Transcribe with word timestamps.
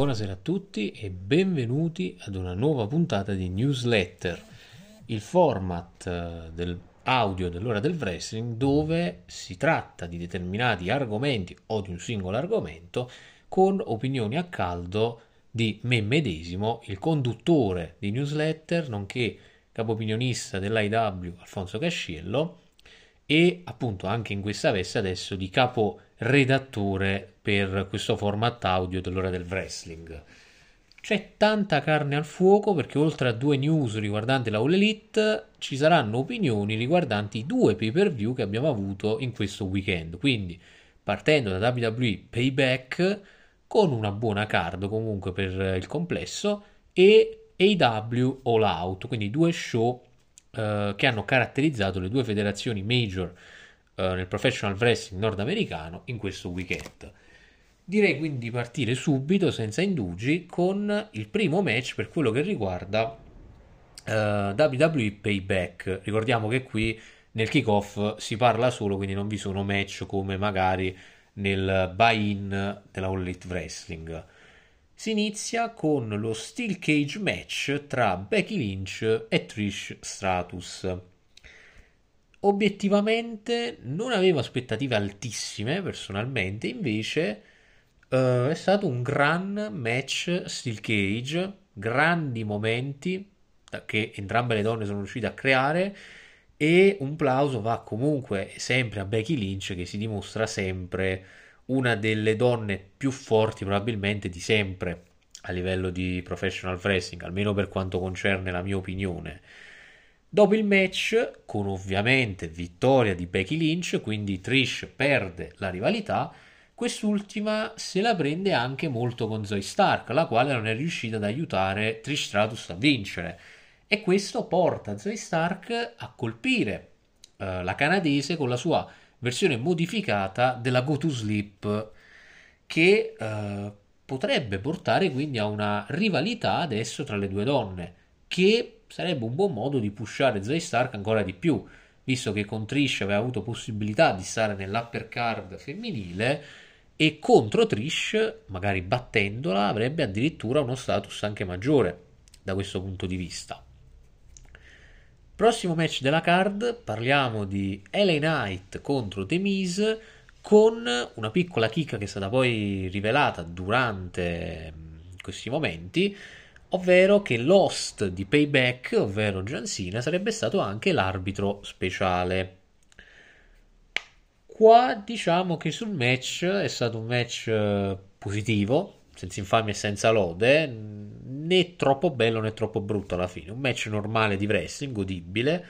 Buonasera 0.00 0.32
a 0.32 0.38
tutti 0.40 0.92
e 0.92 1.10
benvenuti 1.10 2.16
ad 2.20 2.34
una 2.34 2.54
nuova 2.54 2.86
puntata 2.86 3.34
di 3.34 3.50
Newsletter, 3.50 4.42
il 5.04 5.20
format 5.20 6.06
eh, 6.06 6.50
dell'audio 6.54 7.50
dell'ora 7.50 7.80
del 7.80 7.98
wrestling 7.98 8.56
dove 8.56 9.24
si 9.26 9.58
tratta 9.58 10.06
di 10.06 10.16
determinati 10.16 10.88
argomenti 10.88 11.54
o 11.66 11.82
di 11.82 11.90
un 11.90 11.98
singolo 11.98 12.38
argomento 12.38 13.10
con 13.46 13.78
opinioni 13.84 14.38
a 14.38 14.44
caldo 14.44 15.20
di 15.50 15.80
me 15.82 16.00
medesimo, 16.00 16.80
il 16.84 16.98
conduttore 16.98 17.96
di 17.98 18.10
Newsletter, 18.10 18.88
nonché 18.88 19.36
capo 19.70 19.92
opinionista 19.92 20.58
dell'IW 20.58 21.34
Alfonso 21.40 21.76
Casciello 21.78 22.60
e 23.26 23.60
appunto 23.64 24.06
anche 24.06 24.32
in 24.32 24.40
questa 24.40 24.70
veste 24.70 24.96
adesso 24.96 25.36
di 25.36 25.50
capo 25.50 26.00
redattore 26.20 27.34
per 27.40 27.86
questo 27.88 28.16
format 28.16 28.62
audio 28.64 29.00
dell'ora 29.00 29.30
del 29.30 29.46
wrestling. 29.48 30.22
C'è 31.00 31.32
tanta 31.38 31.80
carne 31.80 32.16
al 32.16 32.26
fuoco 32.26 32.74
perché 32.74 32.98
oltre 32.98 33.28
a 33.28 33.32
due 33.32 33.56
news 33.56 33.98
riguardanti 33.98 34.50
la 34.50 34.58
All 34.58 34.72
Elite 34.72 35.46
ci 35.58 35.76
saranno 35.76 36.18
opinioni 36.18 36.74
riguardanti 36.74 37.38
i 37.38 37.46
due 37.46 37.74
pay 37.74 37.90
per 37.90 38.12
view 38.12 38.34
che 38.34 38.42
abbiamo 38.42 38.68
avuto 38.68 39.18
in 39.18 39.32
questo 39.32 39.64
weekend. 39.64 40.18
Quindi 40.18 40.60
partendo 41.02 41.56
da 41.56 41.70
WWE 41.70 42.24
Payback 42.28 43.20
con 43.66 43.90
una 43.92 44.12
buona 44.12 44.44
card 44.44 44.88
comunque 44.88 45.32
per 45.32 45.76
il 45.76 45.86
complesso 45.86 46.64
e 46.92 47.52
AW 47.56 48.40
All 48.42 48.62
Out, 48.62 49.06
quindi 49.06 49.30
due 49.30 49.52
show 49.52 50.02
eh, 50.50 50.92
che 50.96 51.06
hanno 51.06 51.24
caratterizzato 51.24 51.98
le 51.98 52.10
due 52.10 52.24
federazioni 52.24 52.82
major 52.82 53.32
eh, 54.00 54.14
nel 54.14 54.26
professional 54.26 54.76
wrestling 54.78 55.20
nordamericano 55.20 56.02
in 56.06 56.16
questo 56.16 56.48
weekend. 56.48 57.12
Direi 57.84 58.16
quindi 58.16 58.38
di 58.38 58.50
partire 58.50 58.94
subito, 58.94 59.50
senza 59.50 59.82
indugi, 59.82 60.46
con 60.46 61.08
il 61.12 61.28
primo 61.28 61.60
match 61.60 61.94
per 61.96 62.08
quello 62.08 62.30
che 62.30 62.40
riguarda 62.40 63.18
eh, 64.04 64.54
WWE 64.56 65.18
Payback. 65.20 66.00
Ricordiamo 66.04 66.48
che 66.48 66.62
qui 66.62 66.98
nel 67.32 67.50
kickoff 67.50 68.16
si 68.16 68.36
parla 68.36 68.70
solo, 68.70 68.96
quindi 68.96 69.14
non 69.14 69.28
vi 69.28 69.36
sono 69.36 69.62
match 69.64 70.06
come 70.06 70.38
magari 70.38 70.96
nel 71.34 71.92
buy-in 71.94 72.82
della 72.90 73.06
All 73.06 73.20
Elite 73.20 73.48
Wrestling. 73.48 74.24
Si 74.94 75.10
inizia 75.10 75.70
con 75.70 76.08
lo 76.08 76.32
Steel 76.32 76.78
Cage 76.78 77.18
match 77.18 77.84
tra 77.86 78.16
Becky 78.16 78.56
Lynch 78.56 79.26
e 79.28 79.46
Trish 79.46 79.96
Stratus. 80.00 80.98
Obiettivamente 82.42 83.78
non 83.82 84.12
avevo 84.12 84.38
aspettative 84.38 84.94
altissime 84.94 85.82
personalmente, 85.82 86.68
invece 86.68 87.42
uh, 88.08 88.48
è 88.48 88.54
stato 88.54 88.86
un 88.86 89.02
gran 89.02 89.68
match 89.72 90.44
Steel 90.46 90.80
Cage, 90.80 91.52
grandi 91.72 92.42
momenti 92.44 93.30
che 93.84 94.12
entrambe 94.14 94.54
le 94.54 94.62
donne 94.62 94.84
sono 94.84 94.98
riuscite 94.98 95.26
a 95.26 95.32
creare 95.32 95.96
e 96.56 96.96
un 97.00 97.16
plauso 97.16 97.60
va 97.60 97.80
comunque 97.80 98.52
sempre 98.56 99.00
a 99.00 99.04
Becky 99.04 99.36
Lynch 99.36 99.74
che 99.74 99.86
si 99.86 99.96
dimostra 99.98 100.46
sempre 100.46 101.24
una 101.66 101.94
delle 101.94 102.36
donne 102.36 102.82
più 102.96 103.10
forti 103.10 103.64
probabilmente 103.64 104.28
di 104.28 104.40
sempre 104.40 105.04
a 105.42 105.52
livello 105.52 105.90
di 105.90 106.20
professional 106.22 106.78
wrestling, 106.82 107.22
almeno 107.22 107.54
per 107.54 107.68
quanto 107.68 107.98
concerne 107.98 108.50
la 108.50 108.62
mia 108.62 108.76
opinione. 108.76 109.40
Dopo 110.32 110.54
il 110.54 110.62
match, 110.62 111.40
con 111.44 111.66
ovviamente 111.66 112.46
vittoria 112.46 113.16
di 113.16 113.26
Becky 113.26 113.56
Lynch, 113.56 114.00
quindi 114.00 114.40
Trish 114.40 114.88
perde 114.94 115.54
la 115.56 115.70
rivalità, 115.70 116.32
quest'ultima 116.72 117.72
se 117.74 118.00
la 118.00 118.14
prende 118.14 118.52
anche 118.52 118.86
molto 118.86 119.26
con 119.26 119.44
Zoe 119.44 119.60
Stark, 119.60 120.08
la 120.10 120.26
quale 120.26 120.52
non 120.52 120.68
è 120.68 120.76
riuscita 120.76 121.16
ad 121.16 121.24
aiutare 121.24 122.00
Trish 122.00 122.26
Stratus 122.26 122.70
a 122.70 122.74
vincere. 122.74 123.40
E 123.88 124.02
questo 124.02 124.44
porta 124.44 124.96
Zoe 124.96 125.16
Stark 125.16 125.94
a 125.96 126.12
colpire 126.14 126.90
uh, 127.38 127.62
la 127.64 127.74
canadese 127.74 128.36
con 128.36 128.48
la 128.48 128.56
sua 128.56 128.88
versione 129.18 129.56
modificata 129.56 130.52
della 130.52 130.82
Go 130.82 130.96
to 130.96 131.08
Sleep 131.08 131.90
che 132.66 133.16
uh, 133.18 133.72
potrebbe 134.04 134.60
portare 134.60 135.10
quindi 135.10 135.38
a 135.38 135.46
una 135.46 135.86
rivalità 135.88 136.58
adesso 136.58 137.02
tra 137.02 137.16
le 137.16 137.26
due 137.26 137.42
donne 137.42 137.94
che 138.28 138.79
sarebbe 138.90 139.24
un 139.24 139.34
buon 139.34 139.54
modo 139.54 139.78
di 139.78 139.90
pushare 139.90 140.42
Zoe 140.42 140.60
Stark 140.60 140.94
ancora 140.94 141.22
di 141.22 141.32
più 141.32 141.64
visto 142.10 142.32
che 142.32 142.44
con 142.44 142.66
Trish 142.66 143.02
aveva 143.02 143.20
avuto 143.20 143.42
possibilità 143.42 144.12
di 144.12 144.24
stare 144.24 144.54
nell'upper 144.54 145.08
card 145.08 145.56
femminile 145.58 146.42
e 146.96 147.18
contro 147.18 147.66
Trish, 147.66 148.34
magari 148.46 148.82
battendola, 148.82 149.68
avrebbe 149.68 150.02
addirittura 150.02 150.60
uno 150.60 150.74
status 150.74 151.22
anche 151.22 151.44
maggiore 151.44 151.98
da 152.42 152.54
questo 152.54 152.80
punto 152.80 153.06
di 153.06 153.16
vista. 153.16 153.62
Prossimo 155.34 155.74
match 155.74 156.02
della 156.02 156.20
card, 156.20 156.74
parliamo 156.82 157.44
di 157.44 157.80
LA 157.90 158.18
Knight 158.18 158.80
contro 158.82 159.24
The 159.24 159.38
Miz 159.38 159.98
con 160.42 160.86
una 161.14 161.30
piccola 161.30 161.68
chicca 161.68 161.96
che 161.96 162.04
è 162.04 162.08
stata 162.08 162.28
poi 162.28 162.88
rivelata 162.88 163.42
durante 163.42 164.72
mm, 164.76 164.96
questi 165.22 165.48
momenti, 165.48 166.14
ovvero 166.70 167.22
che 167.22 167.38
l'host 167.38 168.06
di 168.06 168.24
Payback, 168.24 168.96
ovvero 168.98 169.42
John 169.42 169.66
Cena, 169.66 170.00
sarebbe 170.00 170.30
stato 170.30 170.60
anche 170.60 170.92
l'arbitro 170.92 171.60
speciale. 171.62 172.56
Qua 174.46 174.94
diciamo 174.94 175.56
che 175.56 175.70
sul 175.70 175.90
match 175.90 176.44
è 176.44 176.68
stato 176.68 176.98
un 176.98 177.06
match 177.06 177.48
eh, 177.48 177.96
positivo, 178.18 178.98
senza 179.14 179.40
infamia 179.40 179.72
e 179.72 179.76
senza 179.76 180.10
lode, 180.10 180.66
né 180.66 181.76
troppo 181.76 182.10
bello 182.10 182.40
né 182.40 182.52
troppo 182.52 182.80
brutto 182.80 183.14
alla 183.14 183.26
fine. 183.26 183.50
Un 183.50 183.60
match 183.60 183.86
normale 183.86 184.36
di 184.36 184.46
wrestling, 184.46 184.92
godibile, 184.92 185.64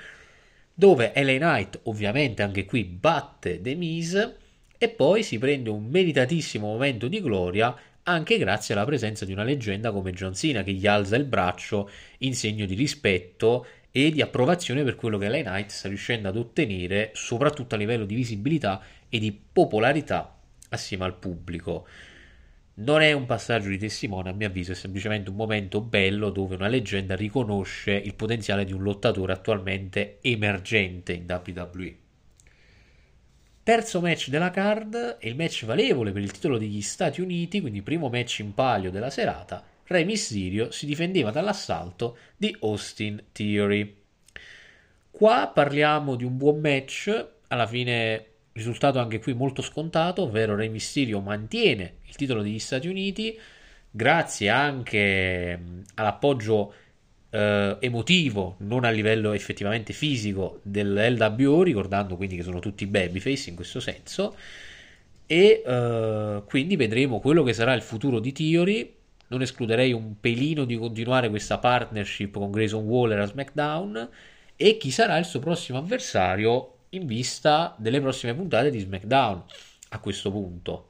dove 0.74 1.12
LA 1.14 1.36
Knight 1.36 1.80
ovviamente 1.84 2.42
anche 2.42 2.64
qui 2.64 2.84
batte 2.84 3.60
The 3.60 3.74
Miz 3.74 4.34
e 4.76 4.88
poi 4.88 5.22
si 5.22 5.38
prende 5.38 5.68
un 5.68 5.84
meritatissimo 5.84 6.66
momento 6.66 7.06
di 7.06 7.20
gloria 7.20 7.76
anche 8.10 8.38
grazie 8.38 8.74
alla 8.74 8.84
presenza 8.84 9.24
di 9.24 9.32
una 9.32 9.42
leggenda 9.42 9.92
come 9.92 10.12
John 10.12 10.34
Cena 10.34 10.62
che 10.62 10.72
gli 10.72 10.86
alza 10.86 11.16
il 11.16 11.24
braccio 11.24 11.90
in 12.18 12.34
segno 12.34 12.66
di 12.66 12.74
rispetto 12.74 13.66
e 13.90 14.10
di 14.10 14.20
approvazione 14.20 14.84
per 14.84 14.96
quello 14.96 15.18
che 15.18 15.28
LA 15.28 15.42
Knight 15.42 15.70
sta 15.70 15.88
riuscendo 15.88 16.28
ad 16.28 16.36
ottenere 16.36 17.10
soprattutto 17.14 17.74
a 17.74 17.78
livello 17.78 18.04
di 18.04 18.14
visibilità 18.14 18.82
e 19.08 19.18
di 19.18 19.32
popolarità 19.32 20.36
assieme 20.68 21.04
al 21.04 21.16
pubblico. 21.16 21.86
Non 22.74 23.02
è 23.02 23.12
un 23.12 23.26
passaggio 23.26 23.68
di 23.68 23.78
testimone, 23.78 24.30
a 24.30 24.32
mio 24.32 24.46
avviso, 24.46 24.72
è 24.72 24.74
semplicemente 24.74 25.28
un 25.28 25.36
momento 25.36 25.80
bello 25.80 26.30
dove 26.30 26.54
una 26.54 26.68
leggenda 26.68 27.14
riconosce 27.14 27.92
il 27.92 28.14
potenziale 28.14 28.64
di 28.64 28.72
un 28.72 28.82
lottatore 28.82 29.32
attualmente 29.32 30.18
emergente 30.22 31.12
in 31.12 31.26
WWE. 31.28 32.09
Terzo 33.70 34.00
match 34.00 34.30
della 34.30 34.50
card 34.50 35.18
è 35.20 35.28
il 35.28 35.36
match 35.36 35.64
valevole 35.64 36.10
per 36.10 36.22
il 36.22 36.32
titolo 36.32 36.58
degli 36.58 36.82
Stati 36.82 37.20
Uniti, 37.20 37.60
quindi 37.60 37.82
primo 37.82 38.08
match 38.08 38.40
in 38.40 38.52
palio 38.52 38.90
della 38.90 39.10
serata. 39.10 39.64
Re 39.86 40.02
Mysterio 40.02 40.72
si 40.72 40.86
difendeva 40.86 41.30
dall'assalto 41.30 42.16
di 42.36 42.56
Austin 42.62 43.26
Theory. 43.30 43.96
Qua 45.08 45.52
parliamo 45.54 46.16
di 46.16 46.24
un 46.24 46.36
buon 46.36 46.58
match, 46.58 47.26
alla 47.46 47.68
fine 47.68 48.24
risultato 48.54 48.98
anche 48.98 49.20
qui 49.20 49.34
molto 49.34 49.62
scontato, 49.62 50.22
ovvero 50.22 50.56
Re 50.56 50.66
Mysterio 50.66 51.20
mantiene 51.20 51.98
il 52.06 52.16
titolo 52.16 52.42
degli 52.42 52.58
Stati 52.58 52.88
Uniti 52.88 53.38
grazie 53.88 54.48
anche 54.48 55.60
all'appoggio 55.94 56.74
eh, 57.30 57.76
emotivo, 57.80 58.56
non 58.58 58.84
a 58.84 58.90
livello 58.90 59.32
effettivamente 59.32 59.92
fisico 59.92 60.60
dell'LWO, 60.62 61.62
ricordando 61.62 62.16
quindi 62.16 62.36
che 62.36 62.42
sono 62.42 62.58
tutti 62.58 62.86
babyface 62.86 63.50
in 63.50 63.56
questo 63.56 63.80
senso. 63.80 64.36
E 65.26 65.62
eh, 65.64 66.42
quindi 66.46 66.76
vedremo 66.76 67.20
quello 67.20 67.42
che 67.42 67.52
sarà 67.52 67.72
il 67.74 67.82
futuro 67.82 68.18
di 68.18 68.32
Theory. 68.32 68.94
Non 69.28 69.42
escluderei 69.42 69.92
un 69.92 70.18
pelino 70.18 70.64
di 70.64 70.76
continuare 70.76 71.30
questa 71.30 71.58
partnership 71.58 72.34
con 72.34 72.50
Grayson 72.50 72.84
Waller 72.84 73.20
a 73.20 73.26
SmackDown. 73.26 74.08
E 74.56 74.76
chi 74.76 74.90
sarà 74.90 75.16
il 75.16 75.24
suo 75.24 75.38
prossimo 75.38 75.78
avversario 75.78 76.74
in 76.90 77.06
vista 77.06 77.74
delle 77.78 78.00
prossime 78.00 78.34
puntate 78.34 78.70
di 78.70 78.80
SmackDown 78.80 79.44
a 79.90 79.98
questo 80.00 80.30
punto. 80.30 80.89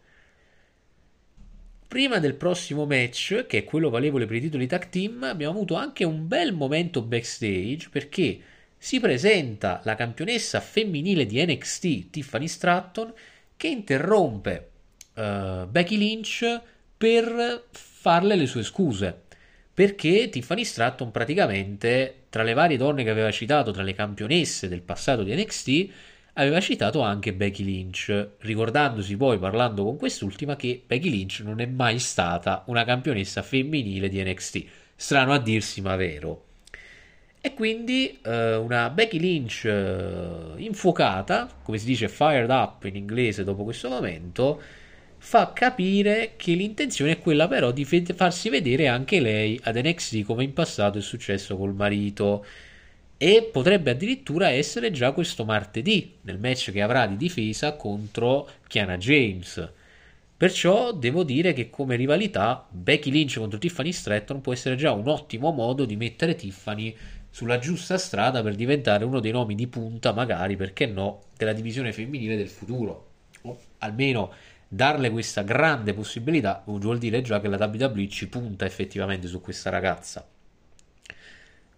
Prima 1.91 2.21
del 2.21 2.35
prossimo 2.35 2.87
match, 2.87 3.47
che 3.49 3.59
è 3.59 3.65
quello 3.65 3.91
valevole 3.91 4.25
per 4.25 4.37
i 4.37 4.41
titoli 4.41 4.69
tag 4.69 4.91
team, 4.91 5.25
abbiamo 5.25 5.55
avuto 5.55 5.75
anche 5.75 6.05
un 6.05 6.29
bel 6.29 6.53
momento 6.53 7.03
backstage 7.03 7.89
perché 7.91 8.39
si 8.79 9.01
presenta 9.01 9.81
la 9.83 9.97
campionessa 9.97 10.61
femminile 10.61 11.27
di 11.27 11.45
NXT, 11.45 12.11
Tiffany 12.11 12.47
Stratton, 12.47 13.13
che 13.57 13.67
interrompe 13.67 14.71
uh, 15.15 15.67
Becky 15.67 15.97
Lynch 15.97 16.61
per 16.97 17.65
farle 17.73 18.37
le 18.37 18.47
sue 18.47 18.63
scuse. 18.63 19.23
Perché 19.75 20.29
Tiffany 20.29 20.63
Stratton 20.63 21.11
praticamente, 21.11 22.27
tra 22.31 22.45
le 22.45 22.55
varie 22.55 22.77
donne 22.77 23.03
che 23.03 23.11
aveva 23.11 23.33
citato, 23.33 23.73
tra 23.73 23.83
le 23.83 23.95
campionesse 23.95 24.69
del 24.69 24.83
passato 24.83 25.25
di 25.25 25.35
NXT, 25.35 25.89
aveva 26.35 26.61
citato 26.61 27.01
anche 27.01 27.33
Becky 27.33 27.65
Lynch, 27.65 28.29
ricordandosi 28.39 29.17
poi 29.17 29.39
parlando 29.39 29.85
con 29.85 29.97
quest'ultima 29.97 30.57
che 30.57 30.83
Becky 30.87 31.11
Lynch 31.11 31.41
non 31.45 31.61
è 31.61 31.67
mai 31.67 31.99
stata 31.99 32.65
una 32.67 32.85
campionessa 32.85 33.43
femminile 33.43 34.09
di 34.09 34.23
NXT. 34.23 34.65
Strano 34.95 35.33
a 35.33 35.39
dirsi, 35.39 35.81
ma 35.81 35.97
vero. 35.97 36.45
E 37.43 37.55
quindi 37.55 38.19
eh, 38.23 38.57
una 38.57 38.91
Becky 38.91 39.19
Lynch 39.19 39.65
eh, 39.65 40.53
infuocata, 40.57 41.49
come 41.63 41.79
si 41.79 41.87
dice 41.87 42.09
fired 42.09 42.51
up 42.51 42.85
in 42.85 42.97
inglese 42.97 43.45
dopo 43.45 43.65
questo 43.65 43.89
momento, 43.89 44.61
fa 45.17 45.53
capire 45.53 46.33
che 46.37 46.53
l'intenzione 46.53 47.13
è 47.13 47.19
quella 47.19 47.49
però 47.49 47.71
di 47.71 47.85
fe- 47.85 48.05
farsi 48.15 48.49
vedere 48.51 48.89
anche 48.89 49.21
lei 49.21 49.59
ad 49.65 49.77
NXT 49.77 50.23
come 50.25 50.45
in 50.45 50.53
passato 50.53 50.99
è 50.99 51.03
successo 51.03 51.57
col 51.57 51.75
marito 51.75 52.45
e 53.23 53.43
potrebbe 53.53 53.91
addirittura 53.91 54.49
essere 54.49 54.91
già 54.91 55.13
questo 55.13 55.45
martedì 55.45 56.15
nel 56.23 56.39
match 56.39 56.73
che 56.73 56.81
avrà 56.81 57.07
di 57.07 57.19
difesa 57.19 57.77
contro 57.77 58.49
Kiana 58.67 58.97
James. 58.97 59.73
Perciò 60.35 60.93
devo 60.95 61.23
dire 61.23 61.53
che 61.53 61.69
come 61.69 61.97
rivalità 61.97 62.67
Becky 62.71 63.11
Lynch 63.11 63.37
contro 63.37 63.59
Tiffany 63.59 63.93
Stratton 63.93 64.41
può 64.41 64.55
essere 64.55 64.75
già 64.75 64.93
un 64.93 65.07
ottimo 65.07 65.51
modo 65.51 65.85
di 65.85 65.97
mettere 65.97 66.35
Tiffany 66.35 66.97
sulla 67.29 67.59
giusta 67.59 67.99
strada 67.99 68.43
per 68.43 68.55
diventare 68.55 69.05
uno 69.05 69.21
dei 69.21 69.33
nomi 69.33 69.55
di 69.55 69.67
punta, 69.67 70.15
magari 70.15 70.57
perché 70.57 70.87
no, 70.87 71.25
della 71.37 71.53
divisione 71.53 71.93
femminile 71.93 72.39
del 72.39 72.49
futuro. 72.49 73.09
O 73.43 73.59
almeno 73.81 74.33
darle 74.67 75.11
questa 75.11 75.43
grande 75.43 75.93
possibilità 75.93 76.63
vuol 76.65 76.97
dire 76.97 77.21
già 77.21 77.39
che 77.39 77.49
la 77.49 77.59
WWE 77.59 78.09
ci 78.09 78.29
punta 78.29 78.65
effettivamente 78.65 79.27
su 79.27 79.43
questa 79.43 79.69
ragazza. 79.69 80.27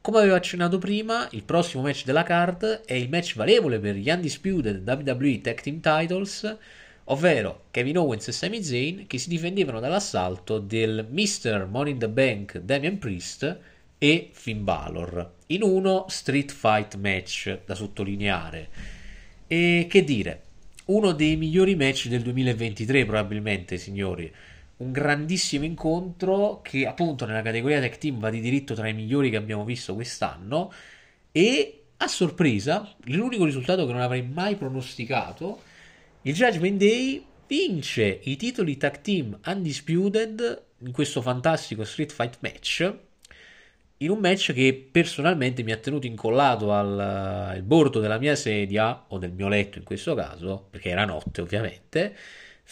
Come 0.02 0.18
avevo 0.18 0.34
accennato 0.34 0.78
prima, 0.78 1.28
il 1.30 1.44
prossimo 1.44 1.84
match 1.84 2.04
della 2.04 2.24
card 2.24 2.82
è 2.84 2.94
il 2.94 3.08
match 3.08 3.36
valevole 3.36 3.78
per 3.78 3.94
gli 3.94 4.10
Undisputed 4.10 4.82
WWE 4.84 5.40
Tag 5.40 5.60
Team 5.60 5.78
Titles, 5.78 6.56
ovvero 7.04 7.66
Kevin 7.70 7.98
Owens 7.98 8.26
e 8.26 8.32
Sami 8.32 8.64
Zayn 8.64 9.06
che 9.06 9.18
si 9.18 9.28
difendevano 9.28 9.78
dall'assalto 9.78 10.58
del 10.58 11.06
Mr. 11.08 11.68
Money 11.70 11.92
in 11.92 11.98
the 12.00 12.08
Bank 12.08 12.58
Damian 12.58 12.98
Priest 12.98 13.58
e 13.96 14.30
Finn 14.32 14.64
Balor 14.64 15.34
in 15.46 15.62
uno 15.62 16.06
street 16.08 16.50
fight 16.50 16.96
match 16.96 17.60
da 17.64 17.76
sottolineare. 17.76 18.68
E 19.46 19.86
che 19.88 20.02
dire, 20.02 20.42
uno 20.86 21.12
dei 21.12 21.36
migliori 21.36 21.76
match 21.76 22.08
del 22.08 22.22
2023 22.22 23.04
probabilmente, 23.04 23.78
signori. 23.78 24.32
Un 24.82 24.90
grandissimo 24.90 25.64
incontro 25.64 26.60
che 26.60 26.88
appunto 26.88 27.24
nella 27.24 27.40
categoria 27.40 27.78
tech 27.78 27.98
team 27.98 28.18
va 28.18 28.30
di 28.30 28.40
diritto 28.40 28.74
tra 28.74 28.88
i 28.88 28.94
migliori 28.94 29.30
che 29.30 29.36
abbiamo 29.36 29.64
visto 29.64 29.94
quest'anno 29.94 30.72
e 31.30 31.82
a 31.98 32.08
sorpresa, 32.08 32.92
l'unico 33.04 33.44
risultato 33.44 33.86
che 33.86 33.92
non 33.92 34.00
avrei 34.00 34.22
mai 34.22 34.56
pronosticato, 34.56 35.62
il 36.22 36.34
Judgment 36.34 36.78
Day 36.78 37.24
vince 37.46 38.20
i 38.24 38.34
titoli 38.34 38.76
tag 38.76 39.00
team 39.02 39.38
undisputed 39.46 40.62
in 40.78 40.90
questo 40.90 41.22
fantastico 41.22 41.84
street 41.84 42.10
fight 42.10 42.38
match 42.40 42.92
in 43.98 44.10
un 44.10 44.18
match 44.18 44.52
che 44.52 44.88
personalmente 44.90 45.62
mi 45.62 45.70
ha 45.70 45.76
tenuto 45.76 46.08
incollato 46.08 46.72
al, 46.72 46.98
al, 46.98 47.62
bordo 47.62 48.00
della 48.00 48.18
mia 48.18 48.34
sedia, 48.34 49.04
o 49.08 49.18
del 49.18 49.30
mio 49.32 49.46
letto 49.46 49.78
in 49.78 49.84
questo 49.84 50.16
caso, 50.16 50.66
perché 50.70 50.88
era 50.90 51.04
notte 51.04 51.40
ovviamente, 51.40 52.16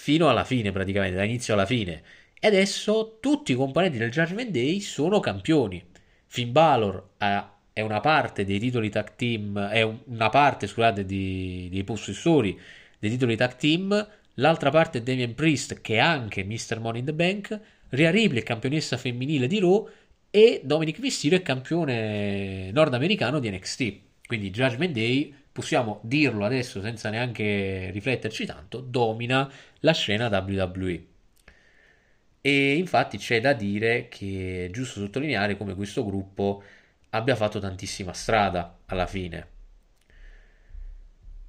fino 0.00 0.30
alla 0.30 0.44
fine 0.44 0.72
praticamente, 0.72 1.14
da 1.14 1.24
inizio 1.24 1.52
alla 1.52 1.66
fine. 1.66 2.02
E 2.40 2.46
adesso 2.46 3.18
tutti 3.20 3.52
i 3.52 3.54
componenti 3.54 3.98
del 3.98 4.10
Judgment 4.10 4.50
Day 4.50 4.80
sono 4.80 5.20
campioni. 5.20 5.84
Finn 6.26 6.52
Balor 6.52 7.10
ha, 7.18 7.54
è 7.70 7.82
una 7.82 8.00
parte 8.00 8.46
dei 8.46 8.58
titoli 8.58 8.88
tag 8.88 9.14
team, 9.14 9.58
è 9.58 9.82
una 9.82 10.30
parte, 10.30 10.66
scusate, 10.66 11.04
di, 11.04 11.68
dei 11.70 11.84
possessori 11.84 12.58
dei 12.98 13.10
titoli 13.10 13.36
tag 13.36 13.56
team, 13.56 14.08
l'altra 14.34 14.70
parte 14.70 14.98
è 14.98 15.02
Damien 15.02 15.34
Priest, 15.34 15.82
che 15.82 15.96
è 15.96 15.98
anche 15.98 16.44
Mr. 16.44 16.80
Money 16.80 17.00
in 17.00 17.06
the 17.06 17.12
Bank, 17.12 17.60
Rhea 17.90 18.10
Ripley, 18.10 18.42
campionessa 18.42 18.96
femminile 18.96 19.46
di 19.46 19.60
Raw, 19.60 19.86
e 20.30 20.62
Dominic 20.64 20.98
Mysterio 21.00 21.36
è 21.36 21.42
campione 21.42 22.70
nordamericano 22.72 23.38
di 23.38 23.50
NXT. 23.50 23.98
Quindi 24.26 24.50
Judgment 24.50 24.94
Day, 24.94 25.34
possiamo 25.52 26.00
dirlo 26.02 26.44
adesso 26.44 26.80
senza 26.80 27.10
neanche 27.10 27.90
rifletterci 27.92 28.46
tanto, 28.46 28.80
domina 28.80 29.50
la 29.80 29.92
scena 29.92 30.28
WWE. 30.28 31.04
E 32.42 32.76
infatti 32.76 33.18
c'è 33.18 33.40
da 33.40 33.52
dire 33.52 34.08
che 34.08 34.66
è 34.66 34.70
giusto 34.70 35.00
sottolineare 35.00 35.56
come 35.56 35.74
questo 35.74 36.04
gruppo 36.04 36.62
abbia 37.10 37.36
fatto 37.36 37.58
tantissima 37.58 38.12
strada 38.12 38.78
alla 38.86 39.06
fine. 39.06 39.58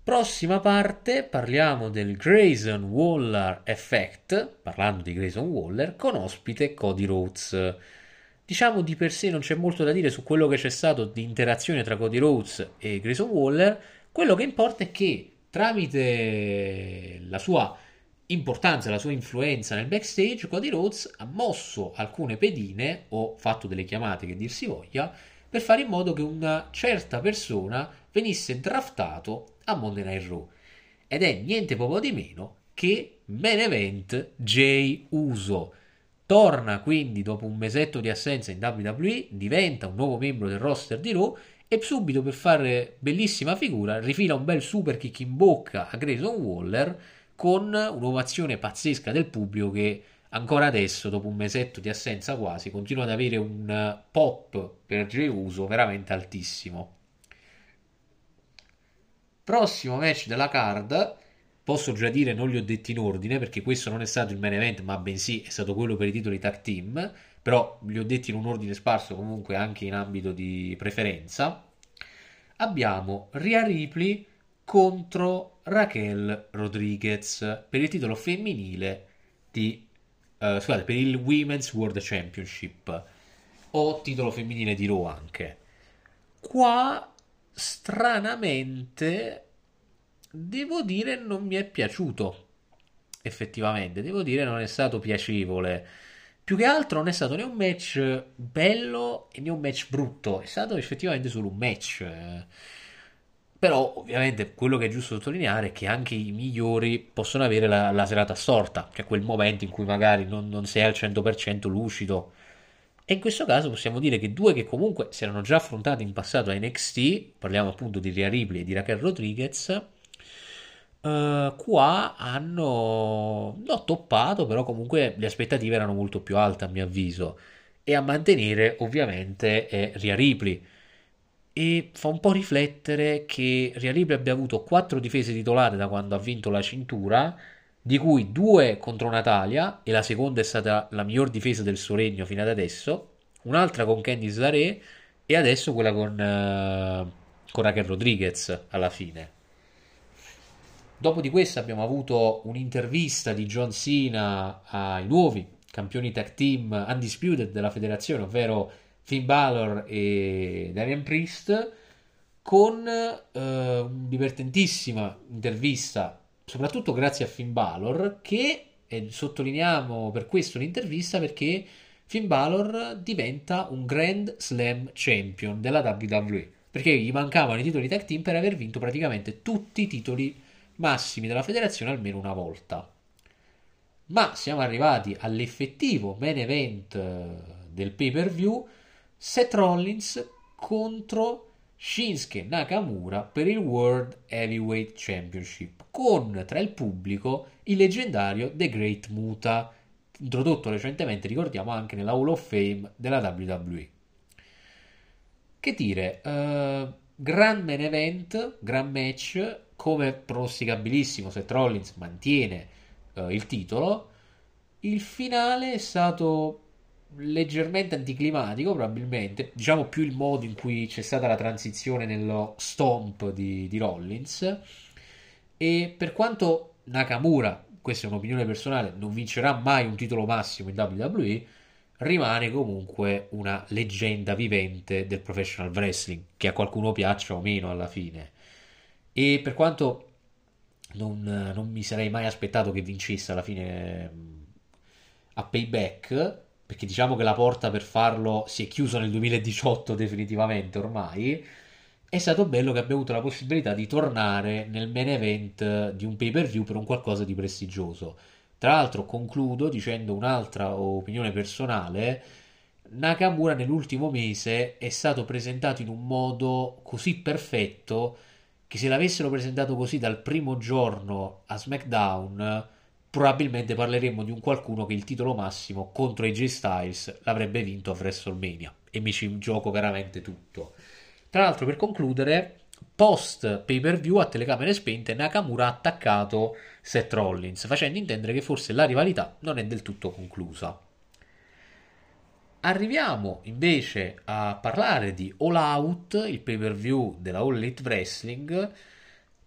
Prossima 0.03 0.59
parte 0.59 1.23
parliamo 1.23 1.89
del 1.89 2.17
Grayson 2.17 2.83
Waller 2.83 3.61
Effect, 3.63 4.57
parlando 4.61 5.03
di 5.03 5.13
Grayson 5.13 5.47
Waller, 5.47 5.95
con 5.95 6.15
ospite 6.15 6.73
Cody 6.73 7.05
Rhodes. 7.05 7.75
Diciamo 8.43 8.81
di 8.81 8.95
per 8.95 9.11
sé 9.11 9.29
non 9.29 9.39
c'è 9.41 9.55
molto 9.55 9.83
da 9.83 9.91
dire 9.91 10.09
su 10.09 10.23
quello 10.23 10.47
che 10.47 10.57
c'è 10.57 10.69
stato 10.69 11.05
di 11.05 11.21
interazione 11.21 11.83
tra 11.83 11.95
Cody 11.95 12.17
Rhodes 12.17 12.71
e 12.79 12.99
Grayson 12.99 13.29
Waller. 13.29 13.79
Quello 14.11 14.35
che 14.35 14.43
importa 14.43 14.83
è 14.83 14.91
che 14.91 15.31
tramite 15.49 17.21
la 17.29 17.37
sua 17.37 17.77
importanza, 18.31 18.89
la 18.89 18.99
sua 18.99 19.11
influenza 19.11 19.75
nel 19.75 19.85
backstage, 19.85 20.47
Cody 20.47 20.69
Rhodes 20.69 21.13
ha 21.17 21.25
mosso 21.25 21.93
alcune 21.95 22.37
pedine 22.37 23.05
o 23.09 23.35
fatto 23.37 23.67
delle 23.67 23.83
chiamate 23.83 24.25
che 24.25 24.35
dir 24.35 24.51
si 24.51 24.65
voglia 24.65 25.13
per 25.49 25.61
fare 25.61 25.81
in 25.81 25.87
modo 25.87 26.13
che 26.13 26.21
una 26.21 26.69
certa 26.71 27.19
persona 27.19 27.89
venisse 28.11 28.59
draftato 28.59 29.55
a 29.65 29.75
Monday 29.75 30.03
Night 30.03 30.27
Raw. 30.27 30.49
Ed 31.07 31.23
è 31.23 31.33
niente 31.33 31.75
poco 31.75 31.99
di 31.99 32.11
meno 32.11 32.55
che 32.73 33.19
main 33.25 33.59
event 33.59 34.29
Jay 34.35 35.05
Uso 35.09 35.73
torna 36.25 36.79
quindi 36.79 37.23
dopo 37.23 37.45
un 37.45 37.57
mesetto 37.57 37.99
di 37.99 38.09
assenza 38.09 38.51
in 38.51 38.59
WWE, 38.63 39.27
diventa 39.31 39.87
un 39.87 39.95
nuovo 39.95 40.17
membro 40.17 40.47
del 40.47 40.59
roster 40.59 40.99
di 40.99 41.11
Raw 41.11 41.37
e 41.67 41.81
subito 41.81 42.21
per 42.21 42.33
fare 42.33 42.95
bellissima 42.99 43.55
figura 43.55 43.99
rifila 43.99 44.35
un 44.35 44.45
bel 44.45 44.61
super 44.61 44.97
kick 44.97 45.19
in 45.21 45.35
bocca 45.35 45.89
a 45.89 45.97
Grayson 45.97 46.35
Waller 46.35 46.99
con 47.41 47.73
un'ovazione 47.73 48.59
pazzesca 48.59 49.11
del 49.11 49.25
pubblico 49.25 49.71
che 49.71 50.03
ancora 50.29 50.67
adesso, 50.67 51.09
dopo 51.09 51.27
un 51.27 51.35
mesetto 51.35 51.79
di 51.79 51.89
assenza 51.89 52.35
quasi, 52.35 52.69
continua 52.69 53.01
ad 53.01 53.09
avere 53.09 53.35
un 53.37 53.99
pop 54.11 54.73
per 54.85 55.07
Jey 55.07 55.25
Uso 55.25 55.65
veramente 55.65 56.13
altissimo. 56.13 56.97
Prossimo 59.43 59.97
match 59.97 60.27
della 60.27 60.49
card 60.49 61.17
Posso 61.63 61.93
già 61.93 62.09
dire, 62.09 62.33
non 62.35 62.47
li 62.47 62.57
ho 62.57 62.63
detti 62.63 62.91
in 62.91 62.99
ordine 62.99 63.39
perché 63.39 63.63
questo 63.63 63.89
non 63.89 64.01
è 64.01 64.05
stato 64.05 64.33
il 64.33 64.39
main 64.39 64.53
event, 64.53 64.81
ma 64.81 64.99
bensì 64.99 65.41
è 65.41 65.49
stato 65.49 65.73
quello 65.73 65.95
per 65.95 66.09
i 66.09 66.11
titoli 66.11 66.37
tag 66.37 66.61
team. 66.61 67.11
Però 67.41 67.79
li 67.87 67.97
ho 67.97 68.03
detti 68.03 68.29
in 68.29 68.37
un 68.37 68.45
ordine 68.45 68.75
sparso, 68.75 69.15
comunque 69.15 69.55
anche 69.55 69.85
in 69.85 69.95
ambito 69.95 70.31
di 70.31 70.75
preferenza. 70.77 71.65
Abbiamo 72.57 73.29
Ria 73.31 73.63
Ripley 73.63 74.27
contro 74.63 75.50
Raquel 75.63 76.47
Rodriguez 76.51 77.65
per 77.69 77.81
il 77.81 77.89
titolo 77.89 78.15
femminile 78.15 79.07
di 79.51 79.87
uh, 80.39 80.59
scusate, 80.59 80.83
per 80.83 80.95
il 80.95 81.15
Women's 81.15 81.73
World 81.73 81.97
Championship 82.01 83.03
o 83.71 84.01
titolo 84.01 84.31
femminile 84.31 84.73
di 84.73 84.87
Raw 84.87 85.05
anche. 85.05 85.57
Qua 86.39 87.13
stranamente 87.53 89.45
devo 90.31 90.81
dire 90.81 91.17
non 91.17 91.45
mi 91.45 91.55
è 91.55 91.65
piaciuto 91.65 92.47
effettivamente. 93.21 94.01
Devo 94.01 94.23
dire 94.23 94.43
non 94.43 94.59
è 94.59 94.67
stato 94.67 94.99
piacevole. 94.99 95.85
Più 96.43 96.57
che 96.57 96.65
altro 96.65 96.97
non 96.97 97.07
è 97.07 97.11
stato 97.11 97.35
né 97.35 97.43
un 97.43 97.53
match 97.53 98.23
bello 98.35 99.29
né 99.35 99.49
un 99.49 99.59
match 99.59 99.89
brutto. 99.89 100.41
È 100.41 100.45
stato 100.45 100.75
effettivamente 100.75 101.29
solo 101.29 101.47
un 101.49 101.57
match 101.57 102.05
però 103.61 103.93
ovviamente 103.97 104.53
quello 104.55 104.77
che 104.77 104.85
è 104.87 104.89
giusto 104.89 105.15
sottolineare 105.15 105.67
è 105.67 105.71
che 105.71 105.85
anche 105.87 106.15
i 106.15 106.31
migliori 106.31 106.97
possono 106.99 107.43
avere 107.43 107.67
la, 107.67 107.91
la 107.91 108.05
serata 108.07 108.33
storta 108.33 108.89
cioè 108.91 109.05
quel 109.05 109.21
momento 109.21 109.63
in 109.63 109.69
cui 109.69 109.85
magari 109.85 110.25
non, 110.25 110.49
non 110.49 110.65
sei 110.65 110.83
al 110.83 110.93
100% 110.93 111.67
lucido 111.69 112.31
e 113.05 113.13
in 113.15 113.19
questo 113.19 113.45
caso 113.45 113.69
possiamo 113.69 113.99
dire 113.99 114.17
che 114.19 114.31
due 114.33 114.53
che 114.53 114.63
comunque 114.65 115.07
si 115.11 115.23
erano 115.25 115.41
già 115.41 115.57
affrontati 115.57 116.01
in 116.01 116.13
passato 116.13 116.49
a 116.49 116.53
NXT, 116.53 117.33
parliamo 117.39 117.69
appunto 117.69 117.99
di 117.99 118.09
Ria 118.09 118.29
Ripley 118.29 118.61
e 118.61 118.63
di 118.63 118.73
Raquel 118.73 118.97
Rodriguez, 118.99 119.81
Uh, 121.01 121.55
qua 121.55 122.15
hanno 122.15 123.57
non 123.65 123.85
toppato, 123.85 124.45
però 124.45 124.63
comunque 124.63 125.15
le 125.17 125.25
aspettative 125.25 125.73
erano 125.73 125.93
molto 125.93 126.21
più 126.21 126.37
alte 126.37 126.65
a 126.65 126.67
mio 126.67 126.83
avviso. 126.83 127.39
E 127.83 127.95
a 127.95 128.01
mantenere 128.01 128.75
ovviamente 128.79 129.65
è 129.67 129.91
Ria 129.95 130.15
Ripley. 130.15 130.63
E 131.61 131.91
fa 131.93 132.07
un 132.07 132.19
po' 132.19 132.31
riflettere 132.31 133.25
che 133.27 133.71
Ria 133.75 133.91
Ripley 133.91 134.17
abbia 134.17 134.33
avuto 134.33 134.63
quattro 134.63 134.99
difese 134.99 135.31
titolate 135.31 135.75
da 135.75 135.87
quando 135.87 136.15
ha 136.15 136.17
vinto 136.17 136.49
la 136.49 136.59
cintura, 136.59 137.37
di 137.79 137.99
cui 137.99 138.31
due 138.31 138.79
contro 138.79 139.11
Natalia, 139.11 139.81
e 139.83 139.91
la 139.91 140.01
seconda 140.01 140.41
è 140.41 140.43
stata 140.43 140.87
la 140.89 141.03
miglior 141.03 141.29
difesa 141.29 141.61
del 141.61 141.77
suo 141.77 141.93
regno 141.93 142.25
fino 142.25 142.41
ad 142.41 142.47
adesso, 142.47 143.09
un'altra 143.43 143.85
con 143.85 144.01
Candice 144.01 144.39
LaRe 144.39 144.81
e 145.23 145.35
adesso 145.35 145.73
quella 145.73 145.93
con, 145.93 146.13
uh, 146.13 147.51
con 147.51 147.63
Raquel 147.63 147.85
Rodriguez 147.85 148.61
alla 148.69 148.89
fine. 148.89 149.29
Dopo 150.97 151.21
di 151.21 151.29
questo 151.29 151.59
abbiamo 151.59 151.83
avuto 151.83 152.41
un'intervista 152.45 153.33
di 153.33 153.45
John 153.45 153.71
Cena 153.71 154.61
ai 154.65 155.05
nuovi 155.05 155.47
campioni 155.69 156.11
tag 156.11 156.33
team 156.33 156.85
undisputed 156.87 157.51
della 157.51 157.69
federazione, 157.69 158.23
ovvero 158.23 158.71
Finn 159.03 159.25
Balor 159.25 159.85
e 159.87 160.71
Darian 160.73 161.03
Priest, 161.03 161.71
con 162.41 162.87
eh, 162.87 163.85
divertentissima 163.89 165.17
intervista, 165.29 166.19
soprattutto 166.45 166.93
grazie 166.93 167.25
a 167.25 167.27
Finn 167.27 167.53
Balor, 167.53 168.19
che 168.21 168.65
e 168.91 169.07
sottolineiamo 169.09 170.11
per 170.11 170.27
questo 170.27 170.59
l'intervista 170.59 171.17
perché 171.17 171.63
Finn 172.05 172.27
Balor 172.27 172.97
diventa 173.01 173.67
un 173.69 173.85
Grand 173.85 174.35
Slam 174.37 174.89
Champion 174.91 175.61
della 175.61 175.79
WWE 175.79 176.51
perché 176.69 176.97
gli 176.97 177.11
mancavano 177.11 177.61
i 177.61 177.63
titoli 177.63 177.87
tag 177.87 178.03
team 178.03 178.21
per 178.21 178.35
aver 178.35 178.57
vinto 178.57 178.79
praticamente 178.79 179.41
tutti 179.41 179.83
i 179.83 179.87
titoli 179.87 180.35
massimi 180.75 181.27
della 181.27 181.41
federazione 181.41 181.91
almeno 181.91 182.17
una 182.17 182.33
volta. 182.33 182.89
Ma 184.07 184.35
siamo 184.35 184.59
arrivati 184.59 185.15
all'effettivo 185.19 186.17
main 186.19 186.37
event 186.37 186.95
eh, 186.95 187.27
del 187.69 187.91
pay 187.91 188.11
per 188.11 188.29
view 188.29 188.67
Seth 189.23 189.53
Rollins 189.53 190.29
contro 190.55 191.51
Shinsuke 191.77 192.41
Nakamura 192.41 193.21
per 193.21 193.47
il 193.47 193.57
World 193.57 194.21
Heavyweight 194.25 194.93
Championship 194.95 195.85
con 195.91 196.43
tra 196.47 196.57
il 196.57 196.69
pubblico 196.69 197.49
il 197.65 197.77
leggendario 197.77 198.51
The 198.51 198.67
Great 198.67 199.09
Muta 199.09 199.71
introdotto 200.17 200.71
recentemente 200.71 201.27
ricordiamo 201.27 201.69
anche 201.69 201.95
nella 201.95 202.13
Hall 202.13 202.29
of 202.29 202.47
Fame 202.47 202.93
della 202.95 203.19
WWE 203.19 203.89
che 205.59 205.73
dire 205.75 206.21
uh, 206.23 206.91
gran 207.13 207.63
main 207.63 207.81
event 207.81 208.57
gran 208.57 208.89
match 208.89 209.59
come 209.75 210.13
pronosticabilissimo 210.13 211.29
Seth 211.29 211.51
Rollins 211.51 211.93
mantiene 211.97 212.67
uh, 213.13 213.29
il 213.29 213.45
titolo 213.45 214.09
il 214.79 214.99
finale 214.99 215.73
è 215.73 215.77
stato 215.77 216.69
leggermente 217.17 217.95
anticlimatico 217.95 218.73
probabilmente, 218.73 219.51
diciamo 219.53 219.85
più 219.85 220.03
il 220.03 220.15
modo 220.15 220.45
in 220.45 220.55
cui 220.55 220.87
c'è 220.87 221.01
stata 221.01 221.27
la 221.27 221.35
transizione 221.35 222.05
nello 222.05 222.55
stomp 222.57 223.31
di, 223.31 223.67
di 223.67 223.77
Rollins 223.77 224.59
e 225.57 225.93
per 225.95 226.13
quanto 226.13 226.75
Nakamura, 226.85 227.63
questa 227.81 228.07
è 228.07 228.09
un'opinione 228.09 228.45
personale, 228.45 228.93
non 228.95 229.13
vincerà 229.13 229.53
mai 229.53 229.85
un 229.85 229.95
titolo 229.95 230.25
massimo 230.25 230.69
in 230.69 230.79
WWE, 230.79 231.45
rimane 231.97 232.49
comunque 232.51 233.27
una 233.31 233.63
leggenda 233.69 234.33
vivente 234.35 235.05
del 235.05 235.19
professional 235.19 235.71
wrestling, 235.71 236.23
che 236.37 236.47
a 236.47 236.53
qualcuno 236.53 236.91
piaccia 236.91 237.35
o 237.35 237.41
meno 237.41 237.69
alla 237.69 237.87
fine. 237.87 238.31
E 239.13 239.39
per 239.43 239.53
quanto 239.53 240.09
non, 240.93 241.21
non 241.53 241.69
mi 241.69 241.83
sarei 241.83 242.09
mai 242.09 242.25
aspettato 242.25 242.71
che 242.71 242.81
vincesse 242.81 243.31
alla 243.31 243.43
fine 243.43 244.11
a 245.33 245.43
payback, 245.43 246.39
perché 246.71 246.85
diciamo 246.85 247.17
che 247.17 247.23
la 247.23 247.33
porta 247.33 247.69
per 247.69 247.81
farlo 247.81 248.45
si 248.47 248.63
è 248.63 248.67
chiusa 248.69 248.97
nel 248.97 249.11
2018 249.11 249.93
definitivamente 249.93 250.77
ormai, 250.77 251.45
è 252.07 252.17
stato 252.17 252.45
bello 252.45 252.71
che 252.71 252.79
abbia 252.79 252.95
avuto 252.95 253.11
la 253.11 253.19
possibilità 253.19 253.73
di 253.73 253.87
tornare 253.87 254.67
nel 254.67 254.89
main 254.89 255.09
event 255.09 255.91
di 255.91 256.05
un 256.05 256.15
pay 256.15 256.31
per 256.31 256.45
view 256.45 256.63
per 256.63 256.77
un 256.77 256.85
qualcosa 256.85 257.25
di 257.25 257.35
prestigioso. 257.35 258.15
Tra 258.57 258.75
l'altro 258.75 259.03
concludo 259.03 259.67
dicendo 259.67 260.13
un'altra 260.13 260.73
opinione 260.73 261.33
personale, 261.33 262.23
Nakamura 262.91 263.53
nell'ultimo 263.53 264.09
mese 264.09 264.77
è 264.77 264.87
stato 264.87 265.25
presentato 265.25 265.81
in 265.81 265.89
un 265.89 266.07
modo 266.07 266.79
così 266.83 267.17
perfetto 267.17 268.17
che 268.65 268.77
se 268.77 268.87
l'avessero 268.87 269.29
presentato 269.29 269.75
così 269.75 269.97
dal 269.97 270.21
primo 270.21 270.55
giorno 270.55 271.41
a 271.47 271.57
SmackDown 271.57 272.79
probabilmente 273.11 273.75
parleremmo 273.75 274.23
di 274.23 274.31
un 274.31 274.39
qualcuno 274.39 274.85
che 274.85 274.93
il 274.93 275.03
titolo 275.03 275.35
massimo 275.35 275.91
contro 275.91 276.25
AJ 276.25 276.45
Styles 276.45 277.19
l'avrebbe 277.23 277.61
vinto 277.61 277.91
a 277.91 277.95
WrestleMania 277.95 278.73
e 278.89 279.01
mi 279.01 279.11
ci 279.11 279.37
gioco 279.37 279.69
veramente 279.69 280.21
tutto. 280.21 280.73
Tra 281.29 281.41
l'altro, 281.43 281.65
per 281.65 281.75
concludere, 281.75 282.61
post 282.95 283.59
pay 283.59 283.81
per 283.81 283.99
view 283.99 284.15
a 284.15 284.27
telecamere 284.27 284.73
spente, 284.73 285.13
Nakamura 285.13 285.65
ha 285.65 285.69
attaccato 285.69 286.55
Seth 286.81 287.11
Rollins, 287.11 287.67
facendo 287.67 287.97
intendere 287.97 288.31
che 288.31 288.41
forse 288.41 288.71
la 288.71 288.85
rivalità 288.85 289.35
non 289.39 289.57
è 289.57 289.65
del 289.65 289.81
tutto 289.81 290.11
conclusa. 290.11 290.79
Arriviamo 292.61 293.41
invece 293.43 294.21
a 294.23 294.55
parlare 294.55 295.13
di 295.13 295.33
All 295.39 295.55
Out, 295.55 296.23
il 296.27 296.39
pay 296.39 296.57
per 296.57 296.75
view 296.75 297.17
della 297.19 297.39
All 297.39 297.57
Elite 297.57 297.83
Wrestling 297.83 298.71